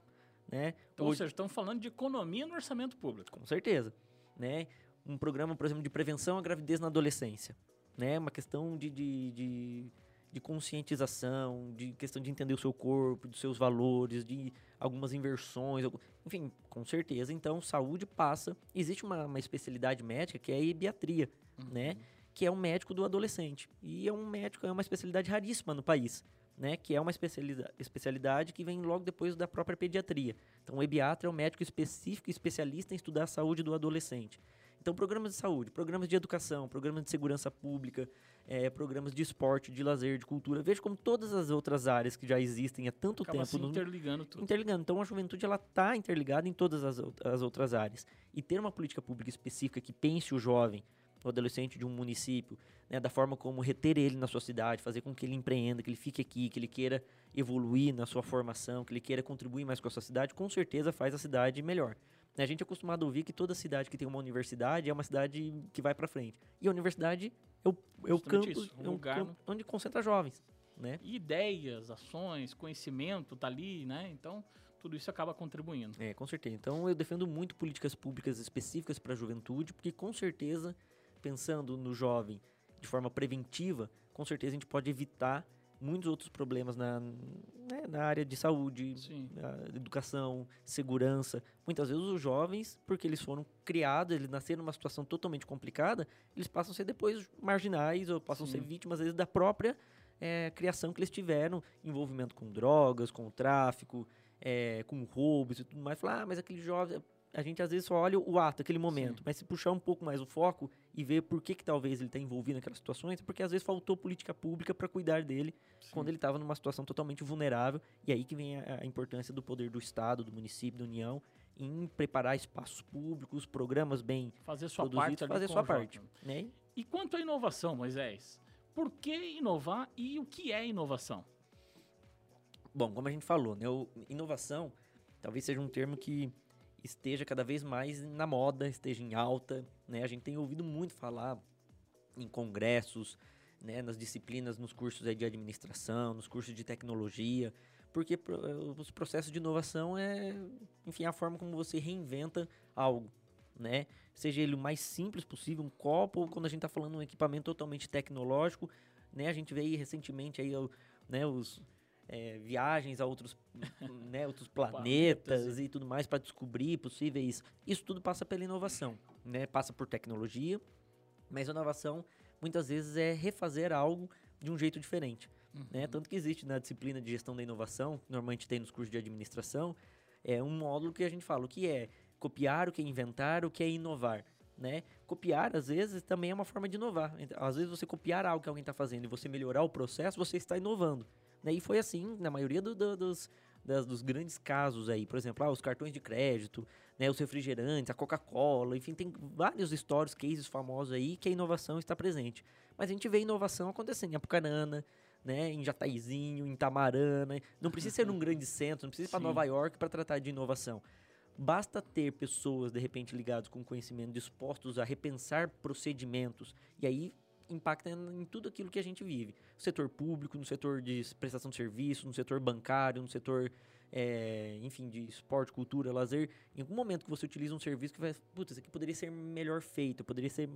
né? 0.50 0.74
Então, 0.92 1.06
Hoje, 1.06 1.10
ou 1.10 1.14
seja, 1.14 1.28
estamos 1.28 1.52
falando 1.52 1.80
de 1.80 1.86
economia 1.86 2.44
no 2.44 2.54
orçamento 2.54 2.96
público. 2.96 3.30
Com 3.30 3.46
certeza, 3.46 3.94
né? 4.36 4.66
Um 5.06 5.16
programa, 5.16 5.54
por 5.54 5.64
exemplo, 5.64 5.80
de 5.84 5.88
prevenção 5.88 6.38
à 6.38 6.42
gravidez 6.42 6.80
na 6.80 6.88
adolescência, 6.88 7.56
né? 7.96 8.18
Uma 8.18 8.32
questão 8.32 8.76
de, 8.76 8.90
de, 8.90 9.30
de 9.30 9.92
de 10.36 10.40
conscientização, 10.40 11.72
de 11.74 11.94
questão 11.94 12.20
de 12.20 12.30
entender 12.30 12.52
o 12.52 12.58
seu 12.58 12.70
corpo, 12.70 13.26
dos 13.26 13.40
seus 13.40 13.56
valores, 13.56 14.22
de 14.22 14.52
algumas 14.78 15.14
inversões, 15.14 15.86
enfim, 16.26 16.52
com 16.68 16.84
certeza. 16.84 17.32
Então, 17.32 17.62
saúde 17.62 18.04
passa. 18.04 18.54
Existe 18.74 19.02
uma, 19.02 19.24
uma 19.24 19.38
especialidade 19.38 20.04
médica 20.04 20.38
que 20.38 20.52
é 20.52 20.56
a 20.56 20.60
ebiatria, 20.60 21.30
uhum. 21.58 21.70
né? 21.72 21.96
Que 22.34 22.44
é 22.44 22.50
um 22.50 22.56
médico 22.56 22.92
do 22.92 23.02
adolescente. 23.02 23.66
E 23.82 24.06
é 24.06 24.12
um 24.12 24.26
médico, 24.26 24.66
é 24.66 24.70
uma 24.70 24.82
especialidade 24.82 25.30
raríssima 25.30 25.72
no 25.72 25.82
país. 25.82 26.22
Né, 26.58 26.74
que 26.74 26.94
é 26.94 27.00
uma 27.00 27.10
especialidade, 27.10 27.70
especialidade 27.78 28.50
que 28.54 28.64
vem 28.64 28.80
logo 28.80 29.04
depois 29.04 29.36
da 29.36 29.46
própria 29.46 29.76
pediatria. 29.76 30.34
Então, 30.64 30.78
o 30.78 30.82
ebiatra 30.82 31.28
é 31.28 31.30
um 31.30 31.34
médico 31.34 31.62
específico 31.62 32.30
especialista 32.30 32.94
em 32.94 32.96
estudar 32.96 33.24
a 33.24 33.26
saúde 33.26 33.62
do 33.62 33.74
adolescente. 33.74 34.40
Então, 34.86 34.94
programas 34.94 35.32
de 35.32 35.40
saúde, 35.40 35.68
programas 35.68 36.08
de 36.08 36.14
educação, 36.14 36.68
programas 36.68 37.02
de 37.02 37.10
segurança 37.10 37.50
pública, 37.50 38.08
é, 38.46 38.70
programas 38.70 39.12
de 39.12 39.20
esporte, 39.20 39.72
de 39.72 39.82
lazer, 39.82 40.16
de 40.16 40.24
cultura. 40.24 40.62
Veja 40.62 40.80
como 40.80 40.94
todas 40.94 41.34
as 41.34 41.50
outras 41.50 41.88
áreas 41.88 42.14
que 42.14 42.24
já 42.24 42.38
existem 42.38 42.86
há 42.86 42.92
tanto 42.92 43.24
Acaba 43.24 43.38
tempo. 43.38 43.48
Se 43.48 43.56
interligando 43.56 44.24
tudo. 44.24 44.44
Interligando. 44.44 44.82
Então 44.82 45.02
a 45.02 45.04
juventude 45.04 45.44
ela 45.44 45.56
está 45.56 45.96
interligada 45.96 46.48
em 46.48 46.52
todas 46.52 46.84
as, 46.84 47.00
as 47.24 47.42
outras 47.42 47.74
áreas. 47.74 48.06
E 48.32 48.40
ter 48.40 48.60
uma 48.60 48.70
política 48.70 49.02
pública 49.02 49.28
específica 49.28 49.80
que 49.80 49.92
pense 49.92 50.32
o 50.32 50.38
jovem, 50.38 50.84
o 51.24 51.28
adolescente 51.28 51.76
de 51.76 51.84
um 51.84 51.90
município, 51.90 52.56
né, 52.88 53.00
da 53.00 53.10
forma 53.10 53.36
como 53.36 53.60
reter 53.60 53.98
ele 53.98 54.16
na 54.16 54.28
sua 54.28 54.40
cidade, 54.40 54.84
fazer 54.84 55.00
com 55.00 55.12
que 55.12 55.26
ele 55.26 55.34
empreenda, 55.34 55.82
que 55.82 55.90
ele 55.90 55.96
fique 55.96 56.22
aqui, 56.22 56.48
que 56.48 56.60
ele 56.60 56.68
queira 56.68 57.02
evoluir 57.34 57.92
na 57.92 58.06
sua 58.06 58.22
formação, 58.22 58.84
que 58.84 58.92
ele 58.92 59.00
queira 59.00 59.20
contribuir 59.20 59.64
mais 59.64 59.80
com 59.80 59.88
a 59.88 59.90
sua 59.90 60.02
cidade, 60.02 60.32
com 60.32 60.48
certeza 60.48 60.92
faz 60.92 61.12
a 61.12 61.18
cidade 61.18 61.60
melhor. 61.60 61.96
Né, 62.36 62.44
a 62.44 62.46
gente 62.46 62.60
é 62.60 62.64
acostumado 62.64 63.04
a 63.04 63.06
ouvir 63.06 63.22
que 63.24 63.32
toda 63.32 63.54
cidade 63.54 63.88
que 63.88 63.96
tem 63.96 64.06
uma 64.06 64.18
universidade 64.18 64.90
é 64.90 64.92
uma 64.92 65.02
cidade 65.02 65.54
que 65.72 65.80
vai 65.80 65.94
para 65.94 66.06
frente. 66.06 66.36
E 66.60 66.68
a 66.68 66.70
universidade 66.70 67.32
é 67.64 67.68
o, 67.68 67.76
é 68.06 68.14
o 68.14 68.20
campo, 68.20 68.48
isso, 68.48 68.74
um 68.78 68.82
é 68.82 68.88
lugar 68.88 69.16
campo 69.16 69.36
onde 69.46 69.64
concentra 69.64 70.02
jovens, 70.02 70.44
né? 70.76 71.00
ideias, 71.02 71.90
ações, 71.90 72.52
conhecimento 72.52 73.34
tá 73.34 73.46
ali, 73.46 73.86
né? 73.86 74.10
Então, 74.12 74.44
tudo 74.80 74.96
isso 74.96 75.10
acaba 75.10 75.32
contribuindo. 75.32 75.96
É, 75.98 76.12
com 76.14 76.26
certeza. 76.26 76.54
Então, 76.54 76.88
eu 76.88 76.94
defendo 76.94 77.26
muito 77.26 77.54
políticas 77.54 77.94
públicas 77.94 78.38
específicas 78.38 78.98
para 78.98 79.14
a 79.14 79.16
juventude, 79.16 79.72
porque 79.72 79.90
com 79.90 80.12
certeza, 80.12 80.76
pensando 81.22 81.76
no 81.76 81.94
jovem 81.94 82.40
de 82.80 82.86
forma 82.86 83.10
preventiva, 83.10 83.90
com 84.12 84.24
certeza 84.24 84.50
a 84.50 84.54
gente 84.54 84.66
pode 84.66 84.90
evitar 84.90 85.46
muitos 85.80 86.08
outros 86.08 86.28
problemas 86.28 86.76
na, 86.76 87.00
né, 87.00 87.86
na 87.88 88.04
área 88.04 88.24
de 88.24 88.36
saúde, 88.36 88.94
educação, 89.74 90.46
segurança. 90.64 91.42
Muitas 91.66 91.88
vezes 91.88 92.02
os 92.02 92.20
jovens, 92.20 92.78
porque 92.86 93.06
eles 93.06 93.20
foram 93.20 93.44
criados, 93.64 94.14
eles 94.14 94.28
nasceram 94.28 94.62
numa 94.62 94.72
situação 94.72 95.04
totalmente 95.04 95.46
complicada, 95.46 96.06
eles 96.34 96.46
passam 96.46 96.72
a 96.72 96.74
ser 96.74 96.84
depois 96.84 97.28
marginais 97.40 98.08
ou 98.08 98.20
passam 98.20 98.46
Sim. 98.46 98.58
a 98.58 98.60
ser 98.60 98.66
vítimas, 98.66 99.00
às 99.00 99.04
vezes, 99.04 99.16
da 99.16 99.26
própria 99.26 99.76
é, 100.20 100.50
criação 100.54 100.92
que 100.92 101.00
eles 101.00 101.10
tiveram, 101.10 101.62
envolvimento 101.84 102.34
com 102.34 102.50
drogas, 102.50 103.10
com 103.10 103.30
tráfico, 103.30 104.06
é, 104.40 104.82
com 104.84 105.02
roubos 105.04 105.60
e 105.60 105.64
tudo 105.64 105.80
mais. 105.80 105.98
Falar, 105.98 106.22
ah, 106.22 106.26
mas 106.26 106.38
aquele 106.38 106.60
jovem 106.60 107.02
a 107.36 107.42
gente 107.42 107.62
às 107.62 107.70
vezes 107.70 107.86
só 107.86 107.96
olha 107.96 108.18
o 108.18 108.38
ato, 108.38 108.62
aquele 108.62 108.78
momento, 108.78 109.18
Sim. 109.18 109.22
mas 109.26 109.36
se 109.36 109.44
puxar 109.44 109.70
um 109.70 109.78
pouco 109.78 110.04
mais 110.04 110.22
o 110.22 110.26
foco 110.26 110.70
e 110.96 111.04
ver 111.04 111.22
por 111.22 111.42
que, 111.42 111.54
que 111.54 111.62
talvez 111.62 112.00
ele 112.00 112.08
está 112.08 112.18
envolvido 112.18 112.56
naquelas 112.56 112.78
situações, 112.78 113.20
porque 113.20 113.42
às 113.42 113.50
vezes 113.50 113.64
faltou 113.64 113.96
política 113.96 114.32
pública 114.32 114.72
para 114.72 114.88
cuidar 114.88 115.22
dele 115.22 115.54
Sim. 115.78 115.90
quando 115.92 116.08
ele 116.08 116.16
estava 116.16 116.38
numa 116.38 116.54
situação 116.54 116.84
totalmente 116.84 117.22
vulnerável, 117.22 117.80
e 118.06 118.12
aí 118.12 118.24
que 118.24 118.34
vem 118.34 118.56
a, 118.58 118.80
a, 118.80 118.86
importância 118.86 119.32
do 119.34 119.42
poder 119.42 119.68
do 119.68 119.78
Estado, 119.78 120.24
do 120.24 120.32
município, 120.32 120.78
da 120.78 120.84
União, 120.84 121.22
em 121.58 121.86
preparar 121.86 122.34
espaços 122.34 122.80
públicos, 122.80 123.44
programas 123.44 124.00
bem 124.00 124.32
Fazer 124.44 124.68
sua 124.70 124.84
produzidos, 124.88 125.20
parte 125.20 125.28
fazer 125.28 125.48
sua 125.48 125.64
parte. 125.64 126.00
Né? 126.22 126.48
E 126.74 126.82
quanto 126.82 127.16
à 127.16 127.20
inovação, 127.20 127.76
Moisés? 127.76 128.40
Por 128.74 128.90
que 128.90 129.14
inovar 129.36 129.90
e 129.96 130.18
o 130.18 130.24
que 130.24 130.50
é 130.50 130.66
inovação? 130.66 131.24
Bom, 132.74 132.92
como 132.92 133.08
a 133.08 133.10
gente 133.10 133.24
falou, 133.24 133.54
né, 133.54 133.68
o- 133.68 133.88
inovação 134.08 134.72
talvez 135.20 135.44
seja 135.44 135.60
um 135.60 135.68
termo 135.68 135.96
que 135.96 136.32
esteja 136.84 137.24
cada 137.24 137.42
vez 137.42 137.62
mais 137.62 138.02
na 138.04 138.26
moda, 138.26 138.68
esteja 138.68 139.02
em 139.02 139.14
alta, 139.14 139.66
né? 139.88 140.02
A 140.02 140.06
gente 140.06 140.22
tem 140.22 140.36
ouvido 140.36 140.64
muito 140.64 140.92
falar 140.92 141.38
em 142.16 142.28
congressos, 142.28 143.18
né, 143.60 143.82
nas 143.82 143.96
disciplinas, 143.96 144.56
nos 144.56 144.72
cursos 144.72 145.02
de 145.16 145.24
administração, 145.24 146.14
nos 146.14 146.28
cursos 146.28 146.54
de 146.54 146.64
tecnologia, 146.64 147.52
porque 147.92 148.14
eh, 148.14 148.54
os 148.76 148.90
processos 148.90 149.32
de 149.32 149.38
inovação 149.38 149.96
é, 149.96 150.34
enfim, 150.86 151.04
a 151.04 151.12
forma 151.12 151.38
como 151.38 151.56
você 151.56 151.78
reinventa 151.78 152.48
algo, 152.74 153.10
né? 153.58 153.86
Seja 154.14 154.40
ele 154.40 154.54
o 154.54 154.58
mais 154.58 154.80
simples 154.80 155.24
possível, 155.24 155.64
um 155.64 155.70
copo, 155.70 156.20
ou 156.20 156.28
quando 156.28 156.46
a 156.46 156.48
gente 156.48 156.58
está 156.58 156.68
falando 156.68 156.92
de 156.92 156.98
um 156.98 157.02
equipamento 157.02 157.44
totalmente 157.44 157.88
tecnológico, 157.88 158.70
né? 159.12 159.28
A 159.28 159.32
gente 159.32 159.54
aí 159.54 159.76
recentemente 159.76 160.40
aí, 160.40 160.52
né, 161.08 161.26
os 161.26 161.60
eh, 162.08 162.38
viagens 162.42 163.00
a 163.00 163.06
outros, 163.06 163.36
né, 164.06 164.26
outros 164.26 164.48
Planetas 164.48 164.72
planetas 164.80 165.58
e 165.58 165.68
tudo 165.68 165.84
mais 165.86 166.06
para 166.06 166.18
descobrir 166.18 166.76
possíveis. 166.78 167.42
Isso 167.66 167.84
tudo 167.84 168.00
passa 168.00 168.24
pela 168.24 168.44
inovação, 168.44 168.98
né? 169.24 169.46
Passa 169.46 169.72
por 169.72 169.86
tecnologia, 169.86 170.60
mas 171.30 171.48
a 171.48 171.52
inovação 171.52 172.04
muitas 172.40 172.68
vezes 172.68 172.96
é 172.96 173.12
refazer 173.12 173.72
algo 173.72 174.08
de 174.40 174.50
um 174.50 174.58
jeito 174.58 174.78
diferente, 174.78 175.28
né? 175.70 175.86
Tanto 175.86 176.08
que 176.08 176.16
existe 176.16 176.46
na 176.46 176.58
disciplina 176.58 177.00
de 177.00 177.10
gestão 177.10 177.34
da 177.36 177.42
inovação, 177.42 177.98
que 177.98 178.10
normalmente 178.10 178.46
tem 178.46 178.60
nos 178.60 178.70
cursos 178.70 178.90
de 178.90 178.98
administração, 178.98 179.74
é 180.24 180.42
um 180.42 180.50
módulo 180.50 180.92
que 180.92 181.04
a 181.04 181.08
gente 181.08 181.24
fala 181.24 181.44
o 181.44 181.48
que 181.48 181.66
é 181.66 181.88
copiar, 182.18 182.68
o 182.68 182.72
que 182.72 182.82
é 182.82 182.84
inventar, 182.84 183.44
o 183.44 183.50
que 183.50 183.62
é 183.62 183.68
inovar. 183.68 184.24
Né? 184.58 184.84
Copiar, 185.06 185.54
às 185.54 185.68
vezes, 185.68 186.02
também 186.02 186.30
é 186.30 186.34
uma 186.34 186.44
forma 186.46 186.66
de 186.66 186.76
inovar. 186.76 187.14
Às 187.36 187.56
vezes, 187.56 187.68
você 187.70 187.84
copiar 187.84 188.24
algo 188.24 188.42
que 188.42 188.48
alguém 188.48 188.62
está 188.62 188.72
fazendo 188.72 189.04
e 189.04 189.06
você 189.06 189.28
melhorar 189.28 189.62
o 189.62 189.68
processo, 189.68 190.16
você 190.16 190.38
está 190.38 190.56
inovando. 190.56 191.06
Né? 191.42 191.52
E 191.52 191.60
foi 191.60 191.78
assim 191.78 192.16
na 192.18 192.30
maioria 192.30 192.62
do- 192.62 192.74
do- 192.74 192.96
dos, 192.96 193.28
das- 193.66 193.84
dos 193.86 194.00
grandes 194.02 194.38
casos 194.38 194.88
aí. 194.88 195.04
Por 195.04 195.16
exemplo, 195.16 195.44
ah, 195.44 195.50
os 195.50 195.60
cartões 195.60 195.92
de 195.92 196.00
crédito, 196.00 196.66
né, 196.98 197.10
os 197.10 197.18
refrigerantes, 197.18 197.90
a 197.90 197.94
Coca-Cola, 197.94 198.76
enfim, 198.76 198.94
tem 198.94 199.12
vários 199.34 199.70
stories, 199.70 200.14
cases 200.14 200.46
famosos 200.46 200.92
aí 200.94 201.16
que 201.16 201.28
a 201.28 201.32
inovação 201.32 201.78
está 201.78 201.94
presente. 201.94 202.44
Mas 202.78 202.88
a 202.88 202.92
gente 202.92 203.08
vê 203.08 203.20
inovação 203.20 203.68
acontecendo 203.68 204.12
em 204.12 204.16
Apucarana, 204.16 204.84
né, 205.24 205.50
em 205.52 205.64
Jataizinho, 205.64 206.46
em 206.46 206.54
Tamarana. 206.54 207.40
Não 207.60 207.70
precisa 207.70 207.96
ser 207.96 208.06
num 208.06 208.18
grande 208.18 208.46
centro, 208.46 208.86
não 208.86 208.90
precisa 208.90 209.08
ir 209.08 209.10
para. 209.10 209.20
Nova 209.20 209.44
York 209.44 209.76
para 209.76 209.88
tratar 209.88 210.18
de 210.20 210.30
inovação. 210.30 210.80
Basta 211.38 211.82
ter 211.82 212.12
pessoas, 212.12 212.72
de 212.72 212.78
repente, 212.80 213.14
ligadas 213.14 213.48
com 213.48 213.62
conhecimento, 213.62 214.12
dispostos 214.12 214.78
a 214.78 214.84
repensar 214.84 215.48
procedimentos. 215.62 216.54
E 216.80 216.86
aí 216.86 217.12
impacta 217.50 217.90
em 217.90 218.24
tudo 218.24 218.48
aquilo 218.48 218.70
que 218.70 218.78
a 218.78 218.82
gente 218.82 219.04
vive. 219.04 219.34
No 219.54 219.60
setor 219.60 219.88
público, 219.88 220.36
no 220.36 220.44
setor 220.44 220.80
de 220.82 221.02
prestação 221.18 221.50
de 221.50 221.56
serviço, 221.56 222.06
no 222.06 222.14
setor 222.14 222.40
bancário, 222.40 223.02
no 223.02 223.08
setor, 223.08 223.50
eh, 223.92 224.58
enfim, 224.62 224.88
de 224.88 225.04
esporte, 225.04 225.52
cultura, 225.52 225.92
lazer. 225.92 226.30
Em 226.54 226.60
algum 226.60 226.74
momento 226.74 227.04
que 227.04 227.10
você 227.10 227.26
utiliza 227.26 227.54
um 227.54 227.58
serviço 227.58 227.94
que 227.94 228.00
vai, 228.00 228.14
putz, 228.34 228.52
isso 228.52 228.60
aqui 228.60 228.70
poderia 228.70 228.94
ser 228.94 229.10
melhor 229.10 229.62
feito, 229.62 230.04
poderia 230.04 230.30
ser... 230.30 230.48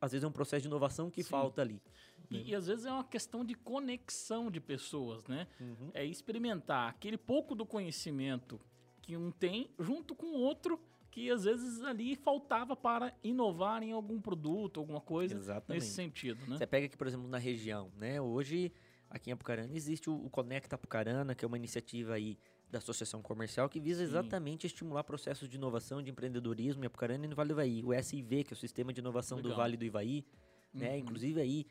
Às 0.00 0.12
vezes 0.12 0.24
é 0.24 0.28
um 0.28 0.32
processo 0.32 0.62
de 0.62 0.68
inovação 0.68 1.10
que 1.10 1.22
Sim. 1.22 1.28
falta 1.28 1.60
ali. 1.60 1.82
E, 2.30 2.50
e 2.50 2.54
às 2.54 2.66
vezes 2.66 2.84
é 2.84 2.92
uma 2.92 3.04
questão 3.04 3.44
de 3.44 3.54
conexão 3.54 4.50
de 4.50 4.60
pessoas, 4.60 5.26
né? 5.26 5.48
Uhum. 5.60 5.90
É 5.92 6.04
experimentar 6.04 6.88
aquele 6.88 7.16
pouco 7.16 7.54
do 7.54 7.66
conhecimento 7.66 8.60
que 9.02 9.16
um 9.16 9.30
tem 9.30 9.70
junto 9.78 10.14
com 10.14 10.26
o 10.26 10.40
outro 10.40 10.78
que 11.10 11.30
às 11.30 11.44
vezes 11.44 11.82
ali 11.82 12.14
faltava 12.16 12.76
para 12.76 13.14
inovar 13.22 13.82
em 13.82 13.92
algum 13.92 14.20
produto, 14.20 14.80
alguma 14.80 15.00
coisa 15.00 15.34
Exatamente. 15.34 15.82
nesse 15.82 15.94
sentido, 15.94 16.46
né? 16.46 16.56
Você 16.56 16.66
pega 16.66 16.86
aqui, 16.86 16.96
por 16.96 17.06
exemplo, 17.06 17.28
na 17.28 17.38
região, 17.38 17.90
né? 17.96 18.20
Hoje, 18.20 18.72
aqui 19.08 19.30
em 19.30 19.32
Apucarana, 19.32 19.74
existe 19.74 20.10
o, 20.10 20.14
o 20.14 20.30
Conecta 20.30 20.76
Apucarana, 20.76 21.34
que 21.34 21.44
é 21.44 21.48
uma 21.48 21.56
iniciativa 21.56 22.14
aí 22.14 22.38
da 22.70 22.78
Associação 22.78 23.22
Comercial 23.22 23.68
que 23.68 23.80
visa 23.80 24.00
Sim. 24.00 24.10
exatamente 24.10 24.66
estimular 24.66 25.02
processos 25.02 25.48
de 25.48 25.56
inovação, 25.56 26.02
de 26.02 26.10
empreendedorismo 26.10 26.84
em 26.84 26.86
Apucarana 26.86 27.24
e 27.24 27.28
no 27.28 27.34
Vale 27.34 27.48
do 27.48 27.54
Ivaí. 27.54 27.82
O 27.82 28.02
SIV, 28.02 28.44
que 28.44 28.52
é 28.52 28.54
o 28.54 28.58
Sistema 28.58 28.92
de 28.92 29.00
Inovação 29.00 29.38
do 29.40 29.48
Legal. 29.48 29.58
Vale 29.58 29.76
do 29.76 29.84
Ivaí, 29.84 30.24
né? 30.72 30.90
Uhum. 30.90 30.96
Inclusive 30.98 31.40
aí, 31.40 31.66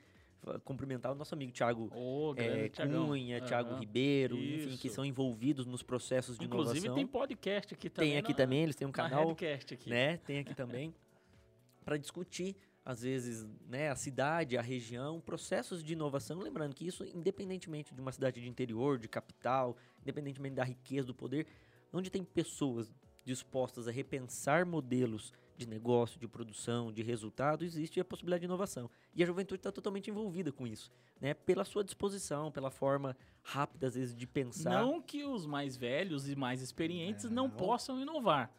cumprimentar 0.63 1.11
o 1.11 1.15
nosso 1.15 1.33
amigo 1.33 1.51
Thiago 1.51 1.89
Ô, 1.93 2.31
é, 2.37 2.43
grande 2.43 2.69
Thiagão. 2.69 3.07
Cunha, 3.07 3.41
Thiago 3.41 3.69
Aham. 3.71 3.79
Ribeiro, 3.79 4.37
enfim, 4.37 4.77
que 4.77 4.87
Isso. 4.87 4.95
são 4.95 5.05
envolvidos 5.05 5.65
nos 5.65 5.83
processos 5.83 6.37
de 6.37 6.45
Inclusive 6.45 6.77
inovação. 6.79 6.95
tem 6.95 7.07
podcast 7.07 7.73
aqui 7.73 7.89
também. 7.89 8.09
Tem 8.11 8.17
aqui 8.19 8.31
na- 8.31 8.37
também, 8.37 8.63
eles 8.63 8.75
têm 8.75 8.85
um 8.87 8.89
na 8.91 8.93
canal 8.93 9.27
Redcast 9.27 9.73
aqui. 9.73 9.89
né? 9.89 10.17
Tem 10.17 10.39
aqui 10.39 10.53
também 10.55 10.93
para 11.83 11.97
discutir 11.97 12.55
às 12.85 13.01
vezes, 13.01 13.45
né, 13.67 13.89
a 13.89 13.95
cidade, 13.97 14.57
a 14.57 14.61
região, 14.61 15.19
processos 15.19 15.83
de 15.83 15.91
inovação, 15.91 16.39
lembrando 16.39 16.73
que 16.73 16.87
isso 16.87 17.03
independentemente 17.03 17.93
de 17.93 17.99
uma 17.99 18.13
cidade 18.13 18.39
de 18.39 18.47
interior, 18.47 18.97
de 18.97 19.09
capital, 19.09 19.75
independentemente 20.01 20.55
da 20.55 20.63
riqueza 20.63 21.05
do 21.07 21.13
poder, 21.13 21.45
onde 21.91 22.09
tem 22.09 22.23
pessoas 22.23 22.89
dispostas 23.25 23.89
a 23.89 23.91
repensar 23.91 24.65
modelos 24.65 25.33
de 25.57 25.67
negócio, 25.67 26.19
de 26.19 26.27
produção, 26.27 26.91
de 26.91 27.01
resultado, 27.01 27.65
existe 27.65 27.99
a 27.99 28.05
possibilidade 28.05 28.41
de 28.41 28.45
inovação. 28.45 28.89
E 29.15 29.23
a 29.23 29.25
juventude 29.25 29.59
está 29.59 29.71
totalmente 29.71 30.09
envolvida 30.09 30.51
com 30.51 30.67
isso, 30.67 30.91
né? 31.19 31.33
Pela 31.33 31.65
sua 31.65 31.83
disposição, 31.83 32.51
pela 32.51 32.69
forma 32.69 33.17
rápida 33.41 33.87
às 33.87 33.95
vezes 33.95 34.15
de 34.15 34.27
pensar. 34.27 34.69
Não 34.69 35.01
que 35.01 35.25
os 35.25 35.45
mais 35.47 35.75
velhos 35.75 36.29
e 36.29 36.35
mais 36.35 36.61
experientes 36.61 37.25
não, 37.25 37.47
Não. 37.47 37.55
possam 37.55 37.99
inovar, 37.99 38.51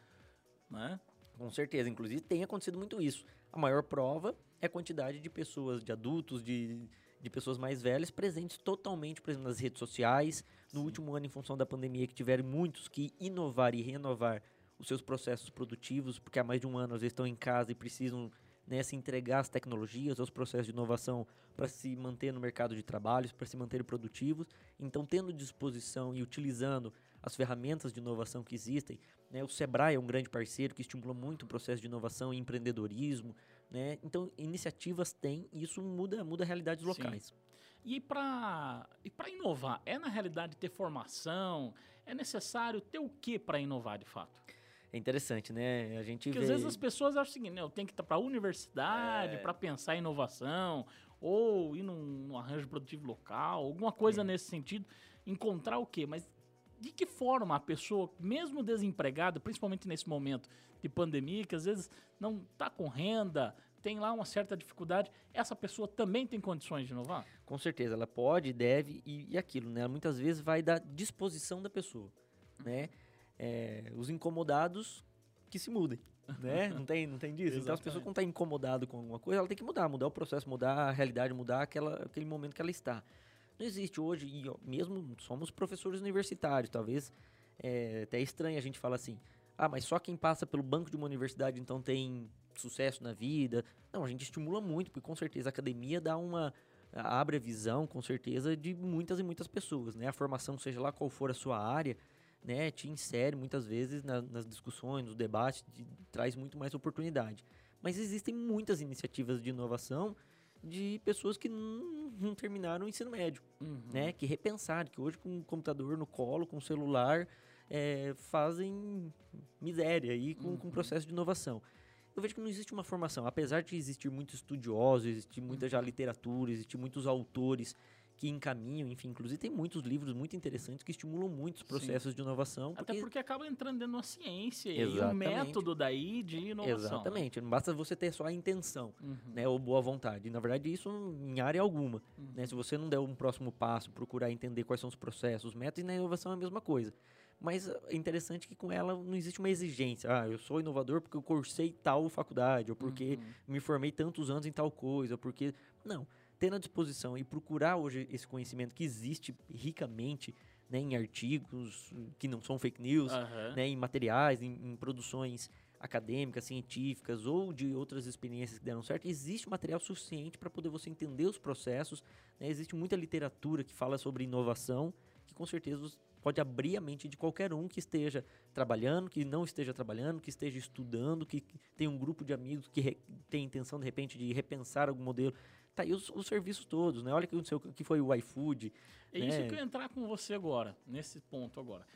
né? 0.69 0.99
Com 1.37 1.49
certeza, 1.51 1.89
inclusive 1.89 2.21
tem 2.21 2.43
acontecido 2.43 2.77
muito 2.77 3.01
isso. 3.01 3.25
A 3.53 3.59
maior 3.59 3.85
prova 3.85 4.37
é 4.61 4.67
a 4.67 4.69
quantidade 4.69 5.21
de 5.21 5.31
pessoas, 5.31 5.85
de 5.85 5.93
adultos, 5.93 6.43
de, 6.43 6.89
de 7.21 7.31
pessoas 7.31 7.57
mais 7.59 7.81
velhas 7.81 8.11
presentes 8.11 8.59
totalmente, 8.59 9.23
por 9.23 9.31
exemplo, 9.31 9.49
nas 9.49 9.61
redes 9.61 9.79
sociais. 9.79 10.43
No 10.73 10.81
Sim. 10.81 10.87
último 10.87 11.15
ano, 11.15 11.27
em 11.27 11.31
função 11.31 11.57
da 11.57 11.65
pandemia, 11.65 12.09
que 12.09 12.15
tiveram 12.15 12.43
muitos 12.45 12.89
que 12.89 13.13
inovar 13.21 13.73
e 13.73 13.83
renovar 13.83 14.43
os 14.79 14.87
seus 14.87 15.03
processos 15.03 15.51
produtivos, 15.51 16.19
porque 16.19 16.39
há 16.39 16.45
mais 16.45 16.61
de 16.61 16.67
um 16.67 16.79
ano 16.79 16.95
às 16.95 17.01
vezes 17.01 17.13
estão 17.13 17.27
em 17.27 17.35
casa 17.35 17.73
e 17.73 17.75
precisam 17.75 18.31
né, 18.69 18.83
se 18.83 18.95
entregar 18.95 19.41
às 19.41 19.49
tecnologias, 19.49 20.21
aos 20.21 20.31
processos 20.31 20.67
de 20.67 20.73
inovação 20.73 21.27
para 21.57 21.67
se 21.67 21.97
manter 21.97 22.33
no 22.33 22.39
mercado 22.39 22.77
de 22.77 22.83
trabalho, 22.83 23.29
para 23.35 23.47
se 23.47 23.57
manterem 23.57 23.85
produtivos. 23.85 24.47
Então, 24.79 25.05
tendo 25.05 25.33
disposição 25.33 26.15
e 26.15 26.23
utilizando 26.23 26.93
as 27.23 27.35
ferramentas 27.35 27.93
de 27.93 27.99
inovação 27.99 28.45
que 28.45 28.55
existem, 28.55 29.01
né, 29.31 29.43
o 29.43 29.49
Sebrae 29.49 29.97
é 29.97 29.99
um 29.99 30.07
grande 30.07 30.29
parceiro 30.29 30.75
que 30.75 30.83
estimula 30.83 31.15
muito 31.15 31.43
o 31.43 31.47
processo 31.47 31.81
de 31.81 31.89
inovação 31.89 32.33
e 32.33 32.39
empreendedorismo. 32.39 33.35
Né? 33.71 33.99
Então, 34.03 34.31
iniciativas 34.39 35.13
tem 35.13 35.49
e 35.53 35.63
isso 35.63 35.83
muda, 35.83 36.23
muda 36.23 36.45
realidades 36.45 36.83
Sim. 36.85 36.89
locais. 36.89 37.35
E 37.85 38.01
para 38.01 38.87
e 39.05 39.11
para 39.11 39.31
inovar, 39.31 39.81
é 39.87 39.99
na 39.99 40.09
realidade 40.09 40.57
ter 40.57 40.69
formação? 40.69 41.75
É 42.05 42.15
necessário 42.15 42.81
ter 42.81 42.99
o 42.99 43.09
que 43.09 43.39
para 43.39 43.59
inovar 43.59 43.99
de 43.99 44.05
fato? 44.05 44.39
É 44.93 44.97
interessante, 44.97 45.53
né? 45.53 45.99
A 45.99 46.03
gente 46.03 46.31
Porque 46.31 46.39
vê... 46.39 46.45
às 46.45 46.51
vezes 46.51 46.65
as 46.67 46.77
pessoas 46.77 47.17
acham 47.17 47.31
o 47.31 47.33
seguinte, 47.33 47.53
né, 47.53 47.61
eu 47.61 47.69
tenho 47.69 47.87
que 47.87 47.93
estar 47.93 48.03
para 48.03 48.17
a 48.17 48.21
universidade 48.21 49.35
É. 49.35 49.39
para 49.39 49.53
pensar 49.53 49.95
em 49.95 49.99
inovação, 49.99 50.87
ou 51.21 51.77
ir 51.77 51.83
num, 51.83 52.03
num 52.29 52.39
arranjo 52.39 52.69
produtivo 52.69 53.07
local, 53.07 53.65
alguma 53.65 53.93
coisa 53.93 54.25
nesse 54.25 54.47
sentido. 54.47 54.87
Encontrar 55.27 55.79
o 55.79 55.85
quê? 55.87 56.07
Mas 56.07 56.27
de 56.81 56.93
que 56.93 57.07
forma 57.07 57.57
a 57.57 57.61
pessoa, 57.61 58.11
mesmo 58.19 58.63
desempregada, 58.63 59.41
principalmente 59.41 59.87
nesse 59.89 60.09
momento 60.09 60.49
de 60.81 60.89
pandemia, 60.89 61.45
que 61.45 61.55
às 61.57 61.65
vezes 61.65 61.91
não 62.21 62.47
está 62.53 62.71
com 62.71 62.87
renda, 62.89 63.55
tem 63.83 63.99
lá 63.99 64.13
uma 64.13 64.25
certa 64.25 64.57
dificuldade, 64.57 65.11
essa 65.35 65.55
pessoa 65.57 65.89
também 65.89 66.27
tem 66.27 66.41
condições 66.41 66.87
de 66.87 66.93
inovar? 66.93 67.27
Com 67.45 67.59
certeza, 67.59 67.95
ela 67.95 68.07
pode, 68.07 68.53
deve 68.53 69.03
e, 69.05 69.27
e 69.31 69.37
aquilo, 69.37 69.69
né? 69.69 69.87
Muitas 69.89 70.19
vezes 70.19 70.41
vai 70.41 70.63
da 70.63 70.79
disposição 70.79 71.61
da 71.61 71.69
pessoa, 71.69 72.11
né? 72.65 72.89
É, 73.39 73.93
os 73.95 74.11
incomodados 74.11 75.05
que 75.49 75.59
se 75.59 75.71
mudem, 75.71 76.01
né? 76.41 76.69
Não 76.75 76.85
tem, 76.85 77.07
não 77.07 77.19
tem 77.19 77.35
disso? 77.35 77.59
Então 77.59 77.73
as 77.73 77.81
pessoas 77.81 78.03
quando 78.03 78.11
estão 78.13 78.25
incomodadas 78.25 78.89
com 78.89 78.99
alguma 78.99 79.19
coisa, 79.19 79.39
ela 79.39 79.49
tem 79.49 79.57
que 79.57 79.63
mudar, 79.63 79.89
mudar 79.89 80.07
o 80.07 80.11
processo, 80.11 80.49
mudar 80.49 80.75
a 80.75 80.91
realidade, 80.91 81.33
mudar 81.33 81.63
aquela, 81.63 82.03
aquele 82.05 82.27
momento 82.27 82.55
que 82.55 82.61
ela 82.61 82.71
está. 82.71 83.03
Não 83.59 83.67
existe 83.67 84.01
hoje, 84.01 84.27
e 84.27 84.49
ó, 84.49 84.57
mesmo 84.63 85.17
somos 85.21 85.51
professores 85.51 86.01
universitários, 86.01 86.71
talvez 86.71 87.13
é 87.61 88.03
até 88.03 88.21
estranho 88.21 88.59
a 88.59 88.61
gente 88.61 88.79
falar 88.79 88.97
assim, 88.97 89.19
ah, 89.57 89.69
mas 89.69 89.85
só 89.85 89.99
quem 89.99 90.17
passa 90.17 90.47
pelo 90.47 90.63
banco 90.63 90.91
de 90.91 90.97
uma 90.97 91.07
universidade 91.07 91.61
então 91.61 91.83
tem 91.83 92.31
sucesso 92.55 93.03
na 93.03 93.13
vida. 93.13 93.65
Não, 93.93 94.05
a 94.05 94.09
gente 94.09 94.23
estimula 94.23 94.61
muito, 94.61 94.91
porque 94.91 95.01
com 95.01 95.17
certeza 95.17 95.49
a 95.49 95.51
academia 95.51 96.01
dá 96.01 96.17
uma 96.17 96.53
abre 96.93 97.37
a 97.37 97.41
visão, 97.41 97.87
com 97.87 98.01
certeza, 98.01 98.57
de 98.57 98.75
muitas 98.75 99.19
e 99.19 99.23
muitas 99.23 99.47
pessoas, 99.47 99.95
né? 99.95 100.09
A 100.09 100.13
formação, 100.13 100.59
seja 100.59 100.81
lá 100.81 100.91
qual 100.91 101.11
for 101.11 101.31
a 101.31 101.35
sua 101.35 101.59
área, 101.59 101.97
né, 102.45 102.71
te 102.71 102.89
insere 102.89 103.37
muitas 103.37 103.67
vezes 103.67 104.03
na- 104.03 104.23
nas 104.23 104.47
discussões, 104.47 105.05
nos 105.05 105.15
debates, 105.15 105.63
te 105.73 105.87
traz 106.11 106.35
muito 106.35 106.57
mais 106.59 106.75
oportunidade. 106.75 107.45
Mas 107.83 107.99
existem 107.99 108.35
muitas 108.35 108.81
iniciativas 108.81 109.41
de 109.43 109.51
inovação 109.51 110.17
de 110.63 111.01
pessoas 111.05 111.37
que 111.37 111.49
não, 111.49 112.11
não 112.19 112.35
terminaram 112.35 112.87
o 112.87 112.89
ensino 112.89 113.11
médio, 113.11 113.43
Uhum. 113.61 113.81
né? 113.93 114.13
Que 114.13 114.27
repensaram, 114.27 114.91
que 114.91 115.01
hoje 115.01 115.17
com 115.19 115.39
o 115.39 115.45
computador 115.45 115.97
no 115.97 116.07
colo, 116.07 116.47
com 116.47 116.57
o 116.57 116.61
celular, 116.63 117.29
é, 117.71 118.15
fazem 118.17 119.13
miséria 119.61 120.13
aí 120.13 120.35
com, 120.35 120.57
com 120.57 120.65
o 120.65 120.69
Uhum. 120.69 120.71
processo 120.73 121.07
de 121.07 121.13
inovação. 121.13 121.63
Eu 122.17 122.23
vejo 122.23 122.35
que 122.35 122.41
não 122.41 122.49
existe 122.49 122.73
uma 122.73 122.83
formação, 122.83 123.27
apesar 123.29 123.63
de 123.63 123.77
existir 123.77 124.11
muitos 124.11 124.37
estudiosos, 124.37 125.07
existir 125.07 125.41
muita 125.41 125.67
Uhum. 125.67 125.71
já 125.71 125.81
literatura, 125.81 126.51
existir 126.51 126.77
muitos 126.77 127.07
autores 127.07 127.77
que 128.19 128.29
encaminham, 128.29 128.89
enfim, 128.91 129.09
inclusive 129.11 129.39
tem 129.39 129.49
muitos 129.51 129.81
livros 129.83 130.13
muito 130.13 130.35
interessantes 130.35 130.83
que 130.83 130.91
estimulam 130.91 131.29
muitos 131.31 131.61
Sim. 131.63 131.67
processos 131.69 132.15
de 132.15 132.21
inovação. 132.21 132.75
Até 132.77 132.95
porque 132.95 133.17
acaba 133.19 133.47
entrando 133.47 133.79
dentro 133.79 133.93
de 133.93 133.97
uma 133.97 134.03
ciência 134.03 134.71
e 134.73 134.85
um 134.85 134.89
Exatamente. 134.89 135.29
método 135.31 135.75
daí 135.75 136.23
de 136.25 136.37
inovação. 136.39 136.79
né? 136.81 136.85
Exatamente, 136.87 137.41
não 137.41 137.49
basta 137.49 137.73
você 137.73 137.95
ter 137.95 138.13
só 138.13 138.25
a 138.27 138.33
intenção, 138.33 138.93
Uhum. 139.01 139.17
né, 139.33 139.47
ou 139.47 139.57
boa 139.59 139.81
vontade. 139.81 140.29
Na 140.31 140.41
verdade, 140.41 140.71
isso 140.73 140.91
em 141.23 141.41
área 141.41 141.61
alguma. 141.61 142.03
Uhum. 142.19 142.29
né? 142.35 142.45
Se 142.45 142.55
você 142.57 142.77
não 142.77 142.89
der 142.89 142.99
um 142.99 143.15
próximo 143.15 143.53
passo, 143.53 143.91
procurar 143.93 144.31
entender 144.33 144.65
quais 144.65 144.81
são 144.81 144.89
os 144.89 144.97
processos, 144.97 145.51
os 145.51 145.55
métodos, 145.55 145.85
na 145.85 145.95
inovação 145.95 146.33
é 146.33 146.35
a 146.35 146.39
mesma 146.39 146.61
coisa. 146.61 146.93
Mas 147.41 147.69
é 147.69 147.95
interessante 147.95 148.49
que 148.49 148.57
com 148.57 148.73
ela 148.73 148.97
não 148.97 149.15
existe 149.15 149.39
uma 149.39 149.49
exigência. 149.49 150.11
Ah, 150.13 150.29
eu 150.29 150.39
sou 150.39 150.59
inovador 150.59 151.01
porque 151.01 151.17
eu 151.17 151.23
cursei 151.23 151.71
tal 151.71 152.09
faculdade, 152.09 152.73
ou 152.73 152.77
porque 152.77 153.17
Uhum. 153.17 153.33
me 153.55 153.61
formei 153.61 153.93
tantos 153.93 154.29
anos 154.29 154.45
em 154.45 154.51
tal 154.51 154.73
coisa, 154.73 155.15
ou 155.15 155.19
porque... 155.19 155.55
Não, 155.85 156.05
ter 156.39 156.53
à 156.53 156.59
disposição 156.59 157.17
e 157.17 157.25
procurar 157.25 157.77
hoje 157.77 158.07
esse 158.11 158.27
conhecimento 158.27 158.75
que 158.75 158.85
existe 158.85 159.35
ricamente 159.53 160.35
né, 160.71 160.79
em 160.79 160.97
artigos 160.97 161.93
que 162.19 162.29
não 162.29 162.41
são 162.43 162.59
fake 162.59 162.81
news, 162.81 163.13
Aham. 163.13 163.55
né, 163.57 163.67
em 163.67 163.77
materiais, 163.77 164.43
em, 164.43 164.59
em 164.63 164.77
produções 164.77 165.51
acadêmicas, 165.81 166.45
científicas 166.45 167.25
ou 167.25 167.53
de 167.53 167.75
outras 167.75 168.07
experiências 168.07 168.59
que 168.59 168.65
deram 168.65 168.83
certo, 168.83 169.07
existe 169.07 169.49
material 169.49 169.81
suficiente 169.81 170.37
para 170.37 170.51
poder 170.51 170.69
você 170.69 170.91
entender 170.91 171.27
os 171.27 171.39
processos. 171.39 172.03
né? 172.39 172.49
Existe 172.49 172.75
muita 172.75 172.97
literatura 172.97 173.63
que 173.63 173.73
fala 173.73 173.97
sobre 173.97 174.25
inovação, 174.25 174.93
que 175.27 175.35
com 175.35 175.47
certeza 175.47 175.91
pode 176.21 176.41
abrir 176.41 176.77
a 176.77 176.81
mente 176.81 177.09
de 177.09 177.17
qualquer 177.17 177.55
um 177.55 177.69
que 177.69 177.79
esteja 177.79 178.25
trabalhando, 178.53 179.09
que 179.09 179.25
não 179.25 179.45
esteja 179.45 179.73
trabalhando, 179.73 180.21
que 180.21 180.31
esteja 180.31 180.59
estudando, 180.59 181.25
que 181.25 181.43
tem 181.77 181.87
um 181.87 181.97
grupo 181.97 182.25
de 182.25 182.33
amigos 182.33 182.69
que 182.69 182.99
tem 183.31 183.45
intenção 183.45 183.79
de 183.79 183.85
repente 183.85 184.19
de 184.19 184.33
repensar 184.33 184.89
algum 184.89 185.03
modelo. 185.03 185.33
Tá 185.79 185.85
aí 185.85 185.93
os, 185.95 186.11
os 186.11 186.27
serviços 186.27 186.65
todos, 186.65 187.05
né? 187.05 187.13
Olha 187.15 187.25
que 187.25 187.37
aconteceu 187.37 187.61
que 187.61 187.85
foi 187.85 188.01
o 188.01 188.13
iFood, 188.13 188.73
É 189.13 189.19
isso 189.21 189.39
né? 189.39 189.47
que 189.49 189.55
eu 189.55 189.61
entrar 189.61 189.89
com 189.89 190.09
você 190.09 190.35
agora, 190.35 190.77
nesse 190.85 191.21
ponto 191.21 191.61
agora. 191.61 191.87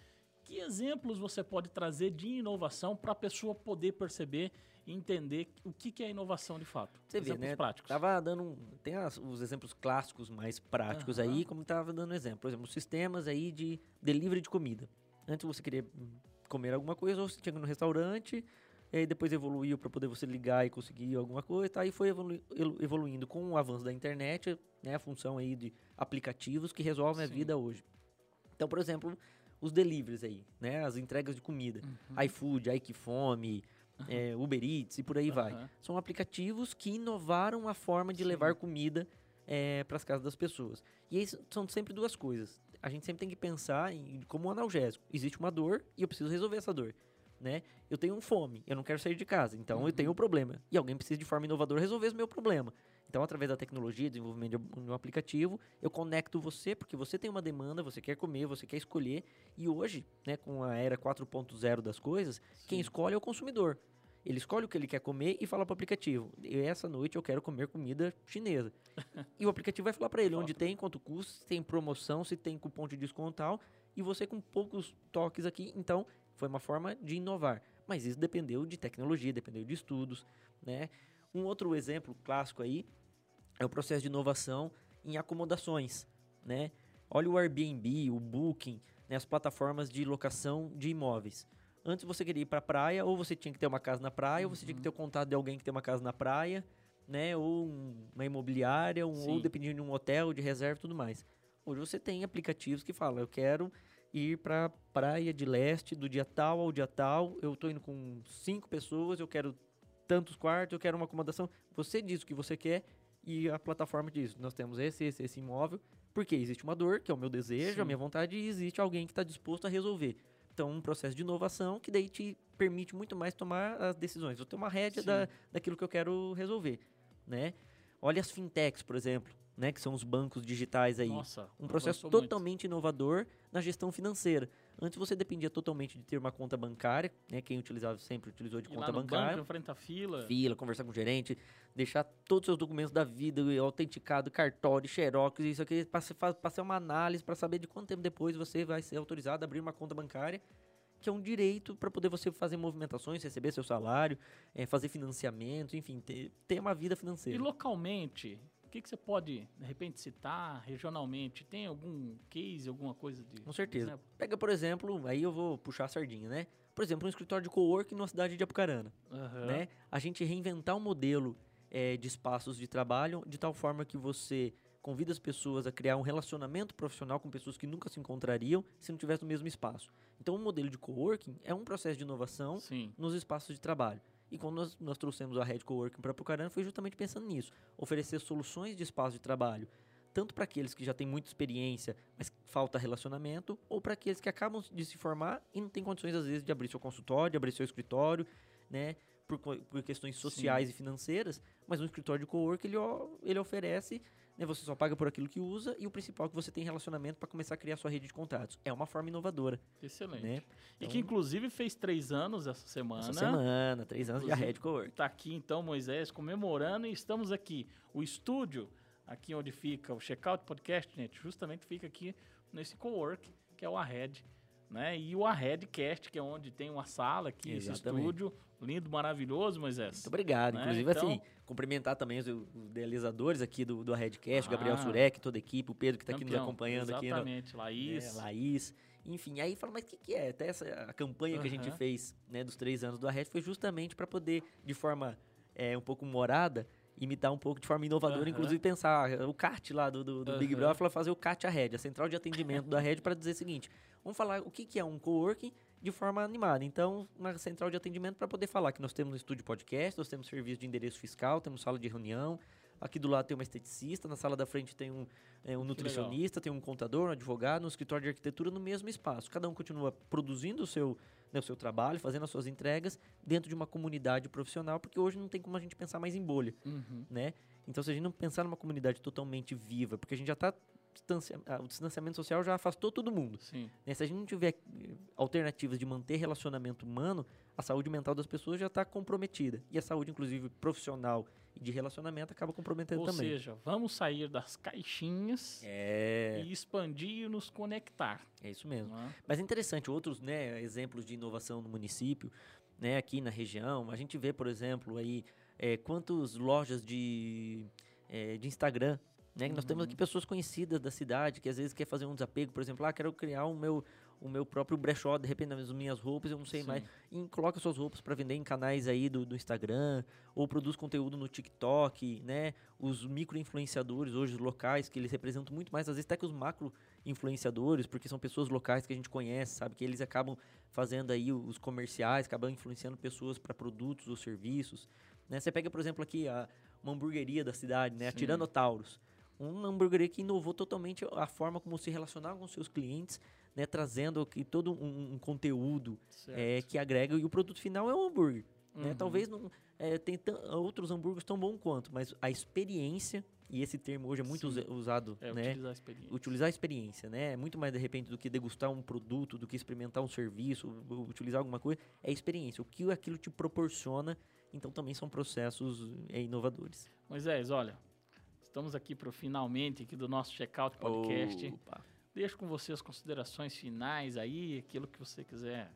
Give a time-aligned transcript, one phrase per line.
[0.45, 4.53] Que exemplos você pode trazer de inovação para a pessoa poder perceber
[4.87, 7.01] e entender o que, que é inovação de fato?
[7.09, 7.57] Você vê, exemplos né?
[7.57, 7.89] práticos.
[7.89, 8.45] Tava dando.
[8.45, 11.29] um- tem as- os exemplos clássicos mais práticos Aham.
[11.29, 12.39] aí, como tava dando exemplo.
[12.39, 14.89] Por exemplo, sistemas aí de delivery de comida.
[15.27, 15.85] Antes você queria
[16.49, 18.45] comer alguma coisa, ou você tinha que ir no restaurante,
[18.93, 21.87] e aí depois evoluiu para poder você ligar e conseguir alguma coisa, tá?
[21.87, 22.43] E foi evolu-
[22.81, 24.95] evoluindo com o avanço da internet, né?
[24.95, 27.33] A função aí de aplicativos que resolvem Sim.
[27.33, 27.83] a vida hoje.
[28.55, 29.17] Então, por exemplo,
[29.61, 30.85] os deliveries aí, né?
[30.85, 31.81] As entregas de comida.
[32.11, 32.23] Uhum.
[32.25, 33.65] iFood, iKefome,
[34.07, 35.53] é, Uber Eats e por aí vai.
[35.53, 35.71] Aham.
[35.81, 38.29] São aplicativos que inovaram a forma de Sim.
[38.29, 39.09] levar comida
[39.89, 40.83] para as casas das pessoas.
[41.11, 42.61] E aí são sempre duas coisas.
[42.83, 45.05] A gente sempre tem que pensar em, como um analgésico.
[45.13, 46.95] Existe uma dor e eu preciso resolver essa dor.
[47.43, 47.63] Né?
[47.91, 50.63] Eu tenho fome, eu não quero sair de casa, então eu tenho um problema.
[50.71, 52.73] E alguém precisa de forma inovadora resolver esse meu problema.
[53.09, 57.43] Então, através da tecnologia, desenvolvimento de um- aplicativo, eu conecto você, porque você tem uma
[57.43, 59.25] demanda, você quer comer, você quer escolher.
[59.59, 62.83] E hoje, né, com a era 4.0 das coisas, quem Sim.
[62.83, 63.77] escolhe é o consumidor.
[64.25, 67.17] Ele escolhe o que ele quer comer e fala para o aplicativo: "E essa noite
[67.17, 68.73] eu quero comer comida chinesa.
[69.39, 72.37] e o aplicativo vai falar para ele onde tem, quanto custa, se tem promoção, se
[72.37, 73.61] tem cupom de desconto e tal.
[73.97, 76.07] E você com poucos toques aqui, então
[76.43, 77.63] foi uma forma de inovar.
[77.87, 80.27] Mas isso dependeu de tecnologia, dependeu de estudos,
[80.61, 80.91] né?
[81.33, 82.85] Um outro exemplo clássico aí
[83.61, 84.69] é o processo de inovação
[85.05, 86.05] em acomodações,
[86.45, 86.73] né?
[87.09, 91.47] Olha o Airbnb, o Booking, né, as plataformas de locação de imóveis.
[91.85, 94.11] Antes você queria ir para a praia, ou você tinha que ter uma casa na
[94.11, 96.13] praia, ou você tinha que ter o contato de alguém que tem uma casa na
[96.13, 96.65] praia,
[97.07, 97.37] né?
[97.37, 101.25] Ou um- uma imobiliária, um, ou dependendo de um hotel, de reserva e tudo mais.
[101.65, 103.71] Hoje você tem aplicativos que falam, eu quero
[104.13, 108.21] ir para praia de leste do dia tal ao dia tal, eu tô indo com
[108.27, 109.57] cinco pessoas, eu quero
[110.07, 111.49] tantos quartos, eu quero uma acomodação.
[111.75, 112.85] Você diz o que você quer
[113.25, 115.81] e a plataforma diz, nós temos esse, esse, esse imóvel,
[116.13, 117.81] porque existe uma dor, que é o meu desejo, Sim.
[117.81, 120.17] a minha vontade, e existe alguém que está disposto a resolver.
[120.53, 124.39] Então, um processo de inovação que daí te permite muito mais tomar as decisões.
[124.39, 126.81] Eu tenho uma rédea da, daquilo que eu quero resolver,
[127.27, 127.55] né?
[128.03, 129.71] Olha as fintechs, por exemplo, né?
[129.73, 131.09] Que são os bancos digitais aí.
[131.09, 132.23] Nossa, Um processo avançou muito.
[132.31, 134.49] totalmente inovador na gestão financeira.
[134.81, 137.41] Antes você dependia totalmente de ter uma conta bancária, né?
[137.43, 139.37] Quem utilizava sempre utilizou de Ir conta bancária.
[139.37, 140.27] banco, enfrenta a fila.
[140.27, 141.37] Fila, conversar com o gerente,
[141.75, 146.77] deixar todos os seus documentos da vida, autenticado, cartório, xerox, isso aqui, para fazer uma
[146.77, 149.95] análise para saber de quanto tempo depois você vai ser autorizado a abrir uma conta
[149.95, 150.41] bancária,
[151.01, 154.17] que é um direito para poder você fazer movimentações, receber seu salário,
[154.55, 157.43] eh, fazer financiamento, enfim, ter, ter uma vida E financeira.
[157.43, 161.45] localmente, o que, que você pode, de repente, citar regionalmente?
[161.45, 163.43] Tem algum case, alguma coisa de.
[163.43, 163.89] Com certeza.
[163.89, 164.07] exemplo?
[164.17, 166.47] Pega, por exemplo, aí eu vou puxar a sardinha, né?
[166.75, 168.91] Por exemplo, um escritório de coworking numa cidade de Apucarana.
[169.11, 169.45] Aham.
[169.45, 169.69] né?
[169.91, 171.37] A gente reinventar um modelo
[171.71, 175.99] eh, de espaços de trabalho de tal forma que você convida as pessoas a criar
[175.99, 179.93] um relacionamento profissional com pessoas que nunca se encontrariam se não tivesse no mesmo espaço.
[180.19, 182.93] Então, o modelo de coworking é um processo de inovação Sim.
[182.97, 184.01] nos espaços de trabalho.
[184.33, 187.53] E quando nós, nós trouxemos a Rede Coworking para Apucarana, foi justamente pensando nisso.
[187.77, 189.69] Oferecer soluções de espaço de trabalho,
[190.15, 194.31] tanto para aqueles que já têm muita experiência, mas falta relacionamento, ou para aqueles que
[194.31, 197.37] acabam de se formar e não têm condições, às vezes, de abrir seu consultório, de
[197.37, 198.27] abrir seu escritório,
[198.71, 198.97] né?
[199.29, 201.41] Por, por questões sociais e financeiras.
[201.67, 202.77] Mas um escritório de coworking, ele,
[203.23, 204.01] ele oferece,
[204.37, 204.47] né?
[204.47, 207.19] Você só paga por aquilo que usa e o principal é que você tem relacionamento
[207.19, 208.59] para começar a criar sua rede de contatos.
[208.65, 210.23] É uma forma inovadora, Excelente.
[210.23, 210.43] né?
[210.81, 213.03] E que, inclusive, fez três anos essa semana.
[213.03, 214.91] Essa semana, três anos de Inclusive, Red Coworking.
[214.91, 217.69] Tá aqui então Moisés comemorando e estamos aqui.
[217.93, 218.69] O estúdio,
[219.07, 222.15] aqui onde fica o Checkout Podcast, gente, justamente fica aqui
[222.53, 224.25] nesse cowork, que é o Arred,
[224.73, 224.99] né?
[224.99, 228.01] E o Arredcast, que é onde tem uma sala aqui, esse Exatamente.
[228.01, 229.93] estúdio lindo, maravilhoso, Moisés.
[229.97, 230.55] Muito obrigado.
[230.55, 230.61] Né?
[230.63, 234.79] Inclusive, Então- assim, cumprimentar também os, os idealizadores aqui do, do Redcast, o Gabriel Ah.
[234.79, 237.09] Surek, toda a equipe, o Pedro que está aqui nos acompanhando aqui.
[237.09, 238.17] no- Exatamente, Laís.
[238.17, 238.75] É, Laís.
[239.05, 240.29] Enfim, aí fala, mas o que, que é?
[240.29, 243.43] Até essa a campanha que a gente fez né, dos três anos do Arred foi
[243.43, 245.19] justamente para poder, de forma
[245.57, 246.67] é, um pouco morada,
[247.05, 250.39] imitar um pouco de forma inovadora, inclusive pensar ah, o CAT lá do, do, do
[250.39, 250.55] Big.
[250.55, 253.71] Brother, fazer o CAT Arred, a central de atendimento do Arred, para dizer o seguinte:
[254.05, 256.65] vamos falar o que, que é um coworking de forma animada.
[256.65, 260.09] Então, uma central de atendimento para poder falar que nós temos um estúdio podcast, nós
[260.09, 262.39] temos serviço de endereço fiscal, temos sala de reunião.
[262.83, 265.07] Aqui do lado tem uma esteticista, na sala da frente tem um,
[265.45, 269.31] é, um nutricionista, tem um contador, um advogado, um escritório de arquitetura no mesmo espaço.
[269.31, 270.99] Cada um continua produzindo o seu,
[271.33, 275.17] né, o seu trabalho, fazendo as suas entregas dentro de uma comunidade profissional, porque hoje
[275.17, 277.07] não tem como a gente pensar mais em bolha, Uhum.
[277.09, 277.33] né?
[277.69, 280.53] Então, se a gente não pensar numa comunidade totalmente viva, porque a gente já está
[281.63, 283.39] o distanciamento social já afastou todo mundo.
[283.87, 283.95] Né?
[283.95, 287.27] Se a gente não tiver eh, alternativas de manter relacionamento humano,
[287.57, 289.63] a saúde mental das pessoas já está comprometida.
[289.71, 293.29] E a saúde, inclusive, profissional e de relacionamento acaba comprometendo Ou também.
[293.31, 298.27] seja, vamos sair das caixinhas É, e expandir e nos conectar.
[298.43, 298.95] é isso mesmo.
[298.97, 299.09] é?
[299.27, 302.33] Mas é interessante, outros né, exemplos de inovação no município,
[302.79, 305.25] né, aqui na região, a gente vê, por exemplo, aí
[305.59, 307.65] é, quantas lojas de,
[308.09, 308.99] é, de Instagram,
[309.35, 309.49] né?
[309.49, 312.53] que Nós temos aqui pessoas conhecidas da cidade que às vezes quer fazer um desapego,
[312.53, 313.85] por exemplo, ah, quero criar o meu,
[314.21, 316.67] o meu próprio brechó, de repente nas minhas roupas, eu não sei Sim.
[316.67, 320.05] mais, e coloca suas roupas para vender em canais aí do, do Instagram,
[320.35, 322.55] ou produz conteúdo no TikTok, né?
[322.79, 327.87] Os micro-influenciadores hoje locais, que eles representam muito mais, às vezes até que os macro-influenciadores,
[327.87, 329.75] porque são pessoas locais que a gente conhece, sabe?
[329.75, 330.37] Que eles acabam
[330.71, 334.89] fazendo aí os comerciais, acabam influenciando pessoas para produtos ou serviços.
[335.29, 335.41] Né?
[335.41, 336.49] Você pega, por exemplo, aqui a,
[336.83, 338.09] uma hamburgueria da cidade, né?
[338.09, 338.13] A.
[338.13, 338.99] Tiranotauros.
[339.45, 343.21] Uma hamburgueria que inovou totalmente a forma como se relacionar com seus clientes,
[343.57, 343.67] né?
[343.67, 348.07] Trazendo aqui todo um, um conteúdo é, que agrega e o produto final é um
[348.07, 348.45] hambúrguer.
[348.75, 348.91] né?
[348.91, 348.95] Uhum.
[348.95, 350.19] Talvez não é, tem
[350.51, 354.65] outros hambúrgueres tão bom quanto, mas a experiência e esse termo hoje é muito Sim.
[354.69, 355.49] usado, É né?
[355.51, 356.15] utilizar a experiência.
[356.15, 357.33] Utilizar a experiência, né?
[357.33, 360.69] É muito mais de repente do que degustar um produto, do que experimentar um serviço,
[361.09, 362.63] utilizar alguma coisa, é a experiência.
[362.63, 364.17] O que aquilo te proporciona,
[364.55, 366.89] então também são processos é, inovadores.
[367.11, 367.77] Moisés, olha,
[368.53, 371.47] estamos aqui para finalmente aqui do nosso Checkout Podcast.
[371.47, 371.83] Opa.
[372.15, 375.73] Deixo com você as considerações finais aí, aquilo que você quiser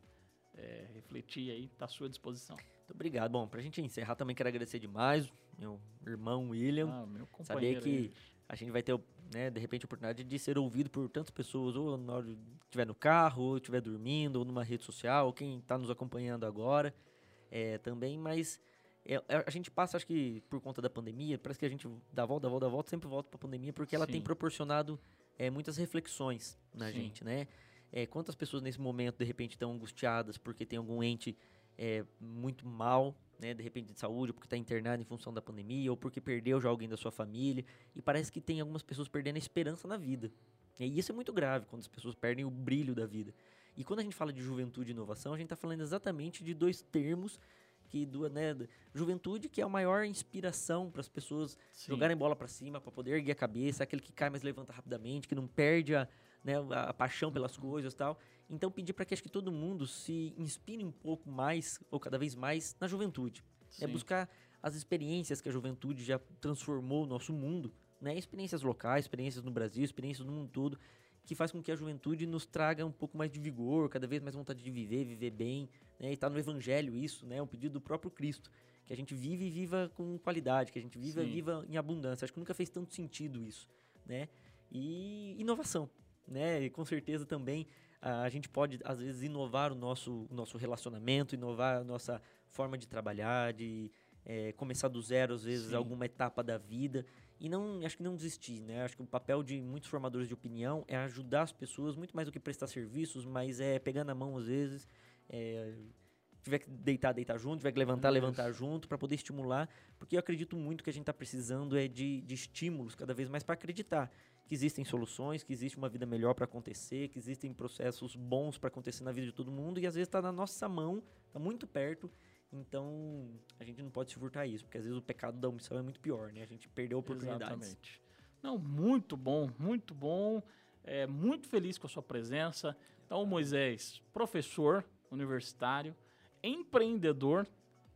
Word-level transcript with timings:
é, 0.55 0.85
refletir 0.93 1.51
aí, 1.51 1.65
está 1.65 1.87
à 1.87 1.89
sua 1.89 2.07
disposição. 2.07 2.55
Muito 2.55 2.93
obrigado. 2.93 3.33
Bom, 3.33 3.49
pra 3.49 3.63
gente 3.63 3.81
encerrar 3.81 4.15
também 4.15 4.37
quero 4.37 4.51
agradecer 4.51 4.79
demais 4.79 5.33
meu 5.59 5.81
irmão 6.07 6.51
William. 6.51 6.91
Ah, 6.91 7.07
meu 7.07 7.25
Saber 7.25 7.33
companheiro 7.33 7.81
que 7.81 7.89
aí. 7.89 8.13
a 8.47 8.55
gente 8.55 8.71
vai 8.71 8.83
ter, 8.83 9.01
né, 9.33 9.49
de 9.49 9.59
repente, 9.59 9.85
a 9.85 9.87
oportunidade 9.87 10.23
de 10.23 10.39
ser 10.39 10.59
ouvido 10.59 10.91
por 10.91 11.09
tantas 11.09 11.31
pessoas, 11.31 11.77
ou 11.77 11.97
na 11.97 12.13
hora 12.13 12.27
que 12.27 12.39
estiver 12.65 12.87
no 12.87 12.95
carro, 12.95 13.43
ou 13.43 13.57
estiver 13.57 13.81
dormindo, 13.81 14.37
ou 14.37 14.45
numa 14.45 14.63
rede 14.63 14.85
social, 14.85 15.29
ou 15.29 15.33
quem 15.33 15.61
está 15.61 15.79
nos 15.79 15.89
acompanhando 15.89 16.45
agora 16.45 16.95
é, 17.51 17.79
também, 17.79 18.19
mas 18.19 18.61
é, 19.07 19.23
é, 19.29 19.45
a 19.47 19.51
gente 19.51 19.71
passa, 19.71 19.97
acho 19.97 20.07
que 20.07 20.43
por 20.49 20.61
conta 20.61 20.83
da 20.83 20.91
pandemia, 20.91 21.39
parece 21.39 21.59
que 21.59 21.67
a 21.67 21.69
gente 21.69 21.89
dá 22.13 22.27
volta, 22.27 22.47
dá 22.47 22.49
volta, 22.49 22.67
dá 22.67 22.71
volta, 22.71 22.91
sempre 22.91 23.09
volta 23.09 23.29
para 23.29 23.37
a 23.37 23.41
pandemia, 23.41 23.73
porque 23.73 23.95
ela 23.95 24.07
tem 24.07 24.17
Sim. 24.17 24.23
proporcionado 24.23 24.99
é, 25.39 25.49
muitas 25.49 25.77
reflexões 25.77 26.59
na 26.75 26.89
Sim. 26.89 26.95
gente, 26.95 27.25
né? 27.25 27.47
É, 27.93 28.05
quantas 28.05 28.35
pessoas 28.35 28.63
nesse 28.63 28.81
momento, 28.81 29.19
de 29.19 29.25
repente, 29.25 29.53
estão 29.53 29.73
angustiadas 29.73 30.37
porque 30.37 30.67
tem 30.67 30.77
algum 30.77 31.03
ente 31.03 31.37
é, 31.79 32.05
muito 32.21 32.67
mal, 32.67 33.15
né, 33.39 33.55
de 33.55 33.63
repente 33.63 33.93
de 33.93 33.99
saúde, 33.99 34.31
ou 34.31 34.35
porque 34.35 34.47
está 34.47 34.57
internado 34.57 35.03
em 35.03 35.05
função 35.05 35.33
da 35.33 35.41
pandemia, 35.41 35.91
ou 35.91 35.97
porque 35.97 36.21
perdeu 36.21 36.61
já 36.61 36.69
alguém 36.69 36.89
da 36.89 36.97
sua 36.97 37.13
família, 37.13 37.65
e 37.95 38.03
parece 38.03 38.33
que 38.33 38.41
tem 38.41 38.61
algumas 38.61 38.83
pessoas 38.83 39.09
perdendo 39.09 39.37
a 39.37 39.39
esperança 39.39 39.87
na 39.87 39.97
vida. 39.97 40.33
E 40.81 40.99
isso 40.99 41.13
é 41.13 41.15
muito 41.15 41.33
grave, 41.33 41.67
quando 41.67 41.83
as 41.83 41.89
pessoas 41.89 42.15
perdem 42.15 42.45
o 42.45 42.51
brilho 42.51 42.95
da 42.95 43.07
vida. 43.07 43.33
E 43.77 43.85
quando 43.85 44.01
a 44.01 44.03
gente 44.03 44.17
fala 44.17 44.33
de 44.33 44.43
juventude 44.43 44.91
e 44.91 44.93
inovação, 44.93 45.35
a 45.35 45.37
gente 45.37 45.47
está 45.47 45.57
falando 45.57 45.83
exatamente 45.83 46.43
de 46.43 46.55
dois 46.55 46.83
termos 46.83 47.39
que 47.87 48.05
do, 48.05 48.29
né, 48.29 48.57
juventude 48.95 49.49
que 49.49 49.61
é 49.61 49.65
a 49.65 49.69
maior 49.69 50.05
inspiração 50.05 50.91
para 50.91 51.01
as 51.01 51.09
pessoas 51.09 51.59
Sim. 51.73 51.93
jogarem 51.93 52.17
bola 52.17 52.37
para 52.37 52.49
cima, 52.49 52.81
para 52.81 52.93
poder 52.93 53.13
erguer 53.13 53.33
a 53.33 53.37
cabeça, 53.37 53.85
aquele 53.85 54.03
que 54.03 54.13
cai 54.13 54.31
mas 54.31 54.43
levanta 54.43 54.73
rapidamente, 54.73 55.27
que 55.29 55.35
não 55.35 55.47
perde 55.47 55.95
a, 55.95 56.09
né, 56.45 56.55
a, 56.71 56.91
a 56.91 56.95
paixão 56.95 57.33
pelas 57.33 57.57
coisas 57.57 57.93
e 57.93 57.97
tal. 57.97 58.19
Então 58.49 58.71
pedir 58.71 58.93
para 58.93 59.05
que 59.05 59.15
acho 59.15 59.23
que 59.23 59.29
todo 59.29 59.51
mundo 59.51 59.87
se 59.87 60.35
inspire 60.37 60.85
um 60.85 60.93
pouco 60.93 61.31
mais 61.31 61.81
ou 61.91 61.99
cada 61.99 62.19
vez 62.19 62.35
mais 62.35 62.77
na 62.81 62.87
juventude. 62.87 63.45
É 63.81 63.87
buscar 63.87 64.29
as 64.63 64.75
experiências 64.75 65.41
que 65.41 65.49
a 65.49 65.53
juventude 65.53 66.03
já 66.05 66.19
transformou 66.41 67.05
o 67.05 67.07
nosso 67.07 67.33
mundo, 67.33 67.73
né? 68.01 68.17
Experiências 68.17 68.63
locais, 68.63 69.05
experiências 69.05 69.45
no 69.45 69.51
Brasil, 69.51 69.85
experiências 69.85 70.27
no 70.27 70.33
mundo 70.33 70.51
todo, 70.51 70.79
que 71.25 71.35
faz 71.35 71.51
com 71.51 71.63
que 71.63 71.71
a 71.71 71.77
juventude 71.77 72.27
nos 72.27 72.47
traga 72.47 72.87
um 72.87 72.93
pouco 72.93 73.19
mais 73.19 73.31
de 73.31 73.39
vigor, 73.39 73.89
cada 73.89 74.07
vez 74.07 74.23
mais 74.23 74.35
vontade 74.35 74.63
de 74.63 74.71
viver, 74.71 75.05
viver 75.05 75.31
bem, 75.31 75.69
né? 75.99 76.11
E 76.11 76.15
está 76.15 76.29
no 76.29 76.39
evangelho 76.39 76.97
isso, 76.97 77.27
né? 77.27 77.37
É 77.37 77.43
um 77.43 77.47
pedido 77.47 77.75
do 77.75 77.81
próprio 77.81 78.11
Cristo, 78.11 78.51
que 78.85 78.93
a 78.93 78.97
gente 78.97 79.15
vive 79.15 79.47
e 79.47 79.51
viva 79.51 79.91
com 79.95 80.19
qualidade, 80.19 80.73
que 80.73 80.79
a 80.79 80.83
gente 80.83 80.99
viva 80.99 81.23
e 81.23 81.27
viva 81.27 81.65
em 81.69 81.77
abundância. 81.77 82.25
Acho 82.25 82.33
que 82.33 82.39
nunca 82.39 82.55
fez 82.55 82.69
tanto 82.71 82.95
sentido 82.95 83.43
isso, 83.43 83.69
né? 84.05 84.29
E 84.71 85.37
inovação, 85.39 85.89
né? 86.27 86.63
E 86.63 86.71
com 86.71 86.85
certeza 86.85 87.25
também 87.27 87.67
a 88.01 88.29
gente 88.29 88.49
pode, 88.49 88.79
às 88.85 89.01
vezes, 89.01 89.23
inovar 89.23 89.73
o 89.73 89.75
nosso, 89.75 90.27
o 90.31 90.35
nosso 90.35 90.57
relacionamento, 90.57 91.35
inovar 91.35 91.79
a 91.79 91.85
nossa 91.85 92.23
forma 92.51 92.79
de 92.79 92.87
trabalhar, 92.87 93.53
de 93.53 93.91
eh, 94.25 94.53
começar 94.53 94.89
do 94.89 95.01
zero, 95.03 95.35
às 95.35 95.43
vezes, 95.43 95.71
Sim. 95.71 95.75
alguma 95.75 96.07
etapa 96.07 96.43
da 96.43 96.57
vida. 96.57 97.05
E 97.41 97.49
não, 97.49 97.85
acho 97.85 97.97
que 97.97 98.03
não 98.03 98.15
desistir, 98.15 98.61
né? 98.61 98.85
Acho 98.85 98.97
que 98.97 99.03
o 99.03 99.07
papel 99.07 99.43
de 99.43 99.61
muitos 99.61 99.89
formadores 99.89 100.29
de 100.29 100.35
opinião 100.35 100.85
é 100.87 100.97
ajudar 100.97 101.43
as 101.43 101.53
pessoas, 101.53 101.97
muito 101.97 102.15
mais 102.15 102.27
do 102.27 102.33
que 102.33 102.39
prestar 102.39 102.67
serviços, 102.67 103.25
mas 103.25 103.61
é 103.61 103.79
pegar 103.79 104.05
na 104.05 104.15
mão, 104.15 104.37
às 104.37 104.47
vezes, 104.47 104.89
é, 105.29 105.75
tiver 106.43 106.59
que 106.61 106.71
deitar, 106.71 107.13
deitar 107.13 107.39
junto, 107.39 107.59
tiver 107.59 107.73
que 107.73 107.79
levantar, 107.79 108.09
Isso. 108.09 108.15
levantar 108.15 108.53
junto, 108.53 108.89
para 108.89 108.97
poder 108.97 109.17
estimular, 109.17 109.69
porque 109.99 110.17
eu 110.17 110.21
acredito 110.21 110.57
muito 110.57 110.85
que 110.85 110.91
a 110.91 110.93
gente 110.93 111.03
está 111.03 111.13
precisando 111.13 111.77
é 111.77 111.89
de, 111.89 112.21
de 112.23 112.35
estímulos 112.35 112.95
cada 112.95 113.13
vez 113.13 113.29
mais 113.29 113.43
para 113.43 113.55
acreditar 113.55 114.11
que 114.47 114.55
existem 114.55 114.85
soluções, 114.85 115.43
que 115.43 115.53
existe 115.53 115.77
uma 115.77 115.89
vida 115.89 116.07
melhor 116.07 116.35
para 116.35 116.45
acontecer, 116.45 117.09
que 117.09 117.19
existem 117.19 117.53
processos 117.53 118.15
bons 118.15 118.57
para 118.57 118.69
acontecer 118.69 119.03
na 119.03 119.11
vida 119.11 119.27
de 119.27 119.33
todo 119.33 119.51
mundo 119.51 119.81
e 119.81 119.87
às 119.87 119.95
vezes 119.95 120.07
está 120.07 120.23
na 120.23 120.31
nossa 120.31 120.69
mão, 120.69 121.03
está 121.27 121.39
muito 121.39 121.67
perto. 121.67 122.11
Então 122.53 123.29
a 123.59 123.65
gente 123.65 123.83
não 123.83 123.91
pode 123.91 124.13
se 124.13 124.19
furtar 124.19 124.47
isso, 124.47 124.65
porque 124.65 124.79
às 124.79 124.85
vezes 124.85 124.97
o 124.97 125.03
pecado 125.03 125.37
da 125.37 125.49
omissão 125.49 125.77
é 125.77 125.83
muito 125.83 125.99
pior, 125.99 126.33
né? 126.33 126.43
A 126.43 126.47
gente 126.47 126.69
perdeu 126.69 126.99
oportunidades. 126.99 127.47
Exatamente. 127.47 128.01
Não, 128.41 128.57
muito 128.57 129.17
bom, 129.17 129.51
muito 129.59 129.93
bom. 129.93 130.41
É, 130.85 131.05
muito 131.09 131.49
feliz 131.49 131.77
com 131.77 131.89
a 131.89 131.91
sua 131.91 132.03
presença. 132.03 132.77
Então, 133.05 133.27
Moisés, 133.27 134.01
professor 134.13 134.85
universitário, 135.11 135.95
empreendedor 136.43 137.47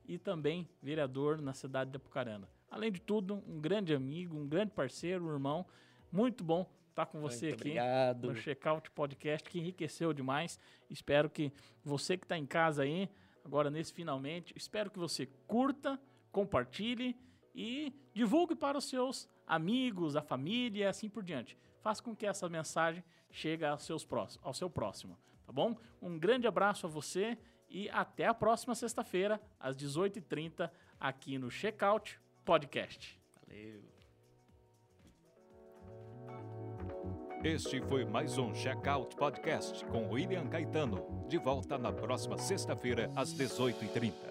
e 0.07 0.19
também 0.19 0.69
vereador 0.83 1.41
na 1.41 1.53
cidade 1.53 1.91
de 1.91 1.97
Apucarana. 1.97 2.49
Além 2.71 2.91
de 2.93 3.01
tudo, 3.01 3.43
um 3.47 3.61
grande 3.61 3.95
amigo, 3.95 4.37
um 4.37 4.47
grande 4.47 4.73
parceiro, 4.73 5.27
um 5.27 5.33
irmão. 5.33 5.67
Muito 6.13 6.45
bom 6.45 6.69
estar 6.91 7.07
com 7.07 7.21
você 7.21 7.49
Muito 7.49 7.61
aqui 7.61 7.71
obrigado. 7.71 8.29
no 8.29 8.35
Checkout 8.35 8.91
Podcast, 8.91 9.49
que 9.49 9.59
enriqueceu 9.59 10.13
demais. 10.13 10.59
Espero 10.89 11.29
que 11.31 11.53
você 11.85 12.17
que 12.17 12.25
está 12.25 12.37
em 12.37 12.47
casa 12.47 12.83
aí, 12.83 13.09
agora 13.45 13.71
nesse 13.71 13.93
finalmente, 13.93 14.53
espero 14.57 14.91
que 14.91 14.99
você 14.99 15.27
curta, 15.47 16.01
compartilhe 16.31 17.17
e 17.55 17.93
divulgue 18.13 18.55
para 18.55 18.79
os 18.79 18.85
seus 18.89 19.29
amigos, 19.47 20.17
a 20.17 20.23
família 20.23 20.85
e 20.85 20.87
assim 20.87 21.09
por 21.09 21.23
diante. 21.23 21.57
Faça 21.81 22.03
com 22.03 22.15
que 22.15 22.27
essa 22.27 22.49
mensagem 22.49 23.03
chegue 23.31 23.65
aos 23.65 23.83
seus 23.83 24.05
próximos, 24.05 24.45
ao 24.47 24.55
seu 24.55 24.69
próximo, 24.69 25.19
tá 25.51 25.53
bom? 25.53 25.76
Um 26.01 26.16
grande 26.16 26.46
abraço 26.46 26.86
a 26.86 26.88
você 26.88 27.36
e 27.68 27.90
até 27.90 28.26
a 28.26 28.32
próxima 28.32 28.72
sexta-feira, 28.72 29.40
às 29.59 29.76
18h30, 29.76 30.70
aqui 30.98 31.38
no 31.38 31.51
Checkout 31.51 32.20
Podcast. 32.44 33.20
Valeu. 33.44 33.82
Este 37.42 37.80
foi 37.82 38.05
mais 38.05 38.38
um 38.38 38.55
Checkout 38.55 39.16
Podcast 39.16 39.84
com 39.86 40.11
William 40.11 40.46
Caetano. 40.46 41.26
De 41.28 41.36
volta 41.36 41.76
na 41.76 41.92
próxima 41.92 42.38
sexta-feira, 42.38 43.11
às 43.16 43.34
18h30. 43.34 44.30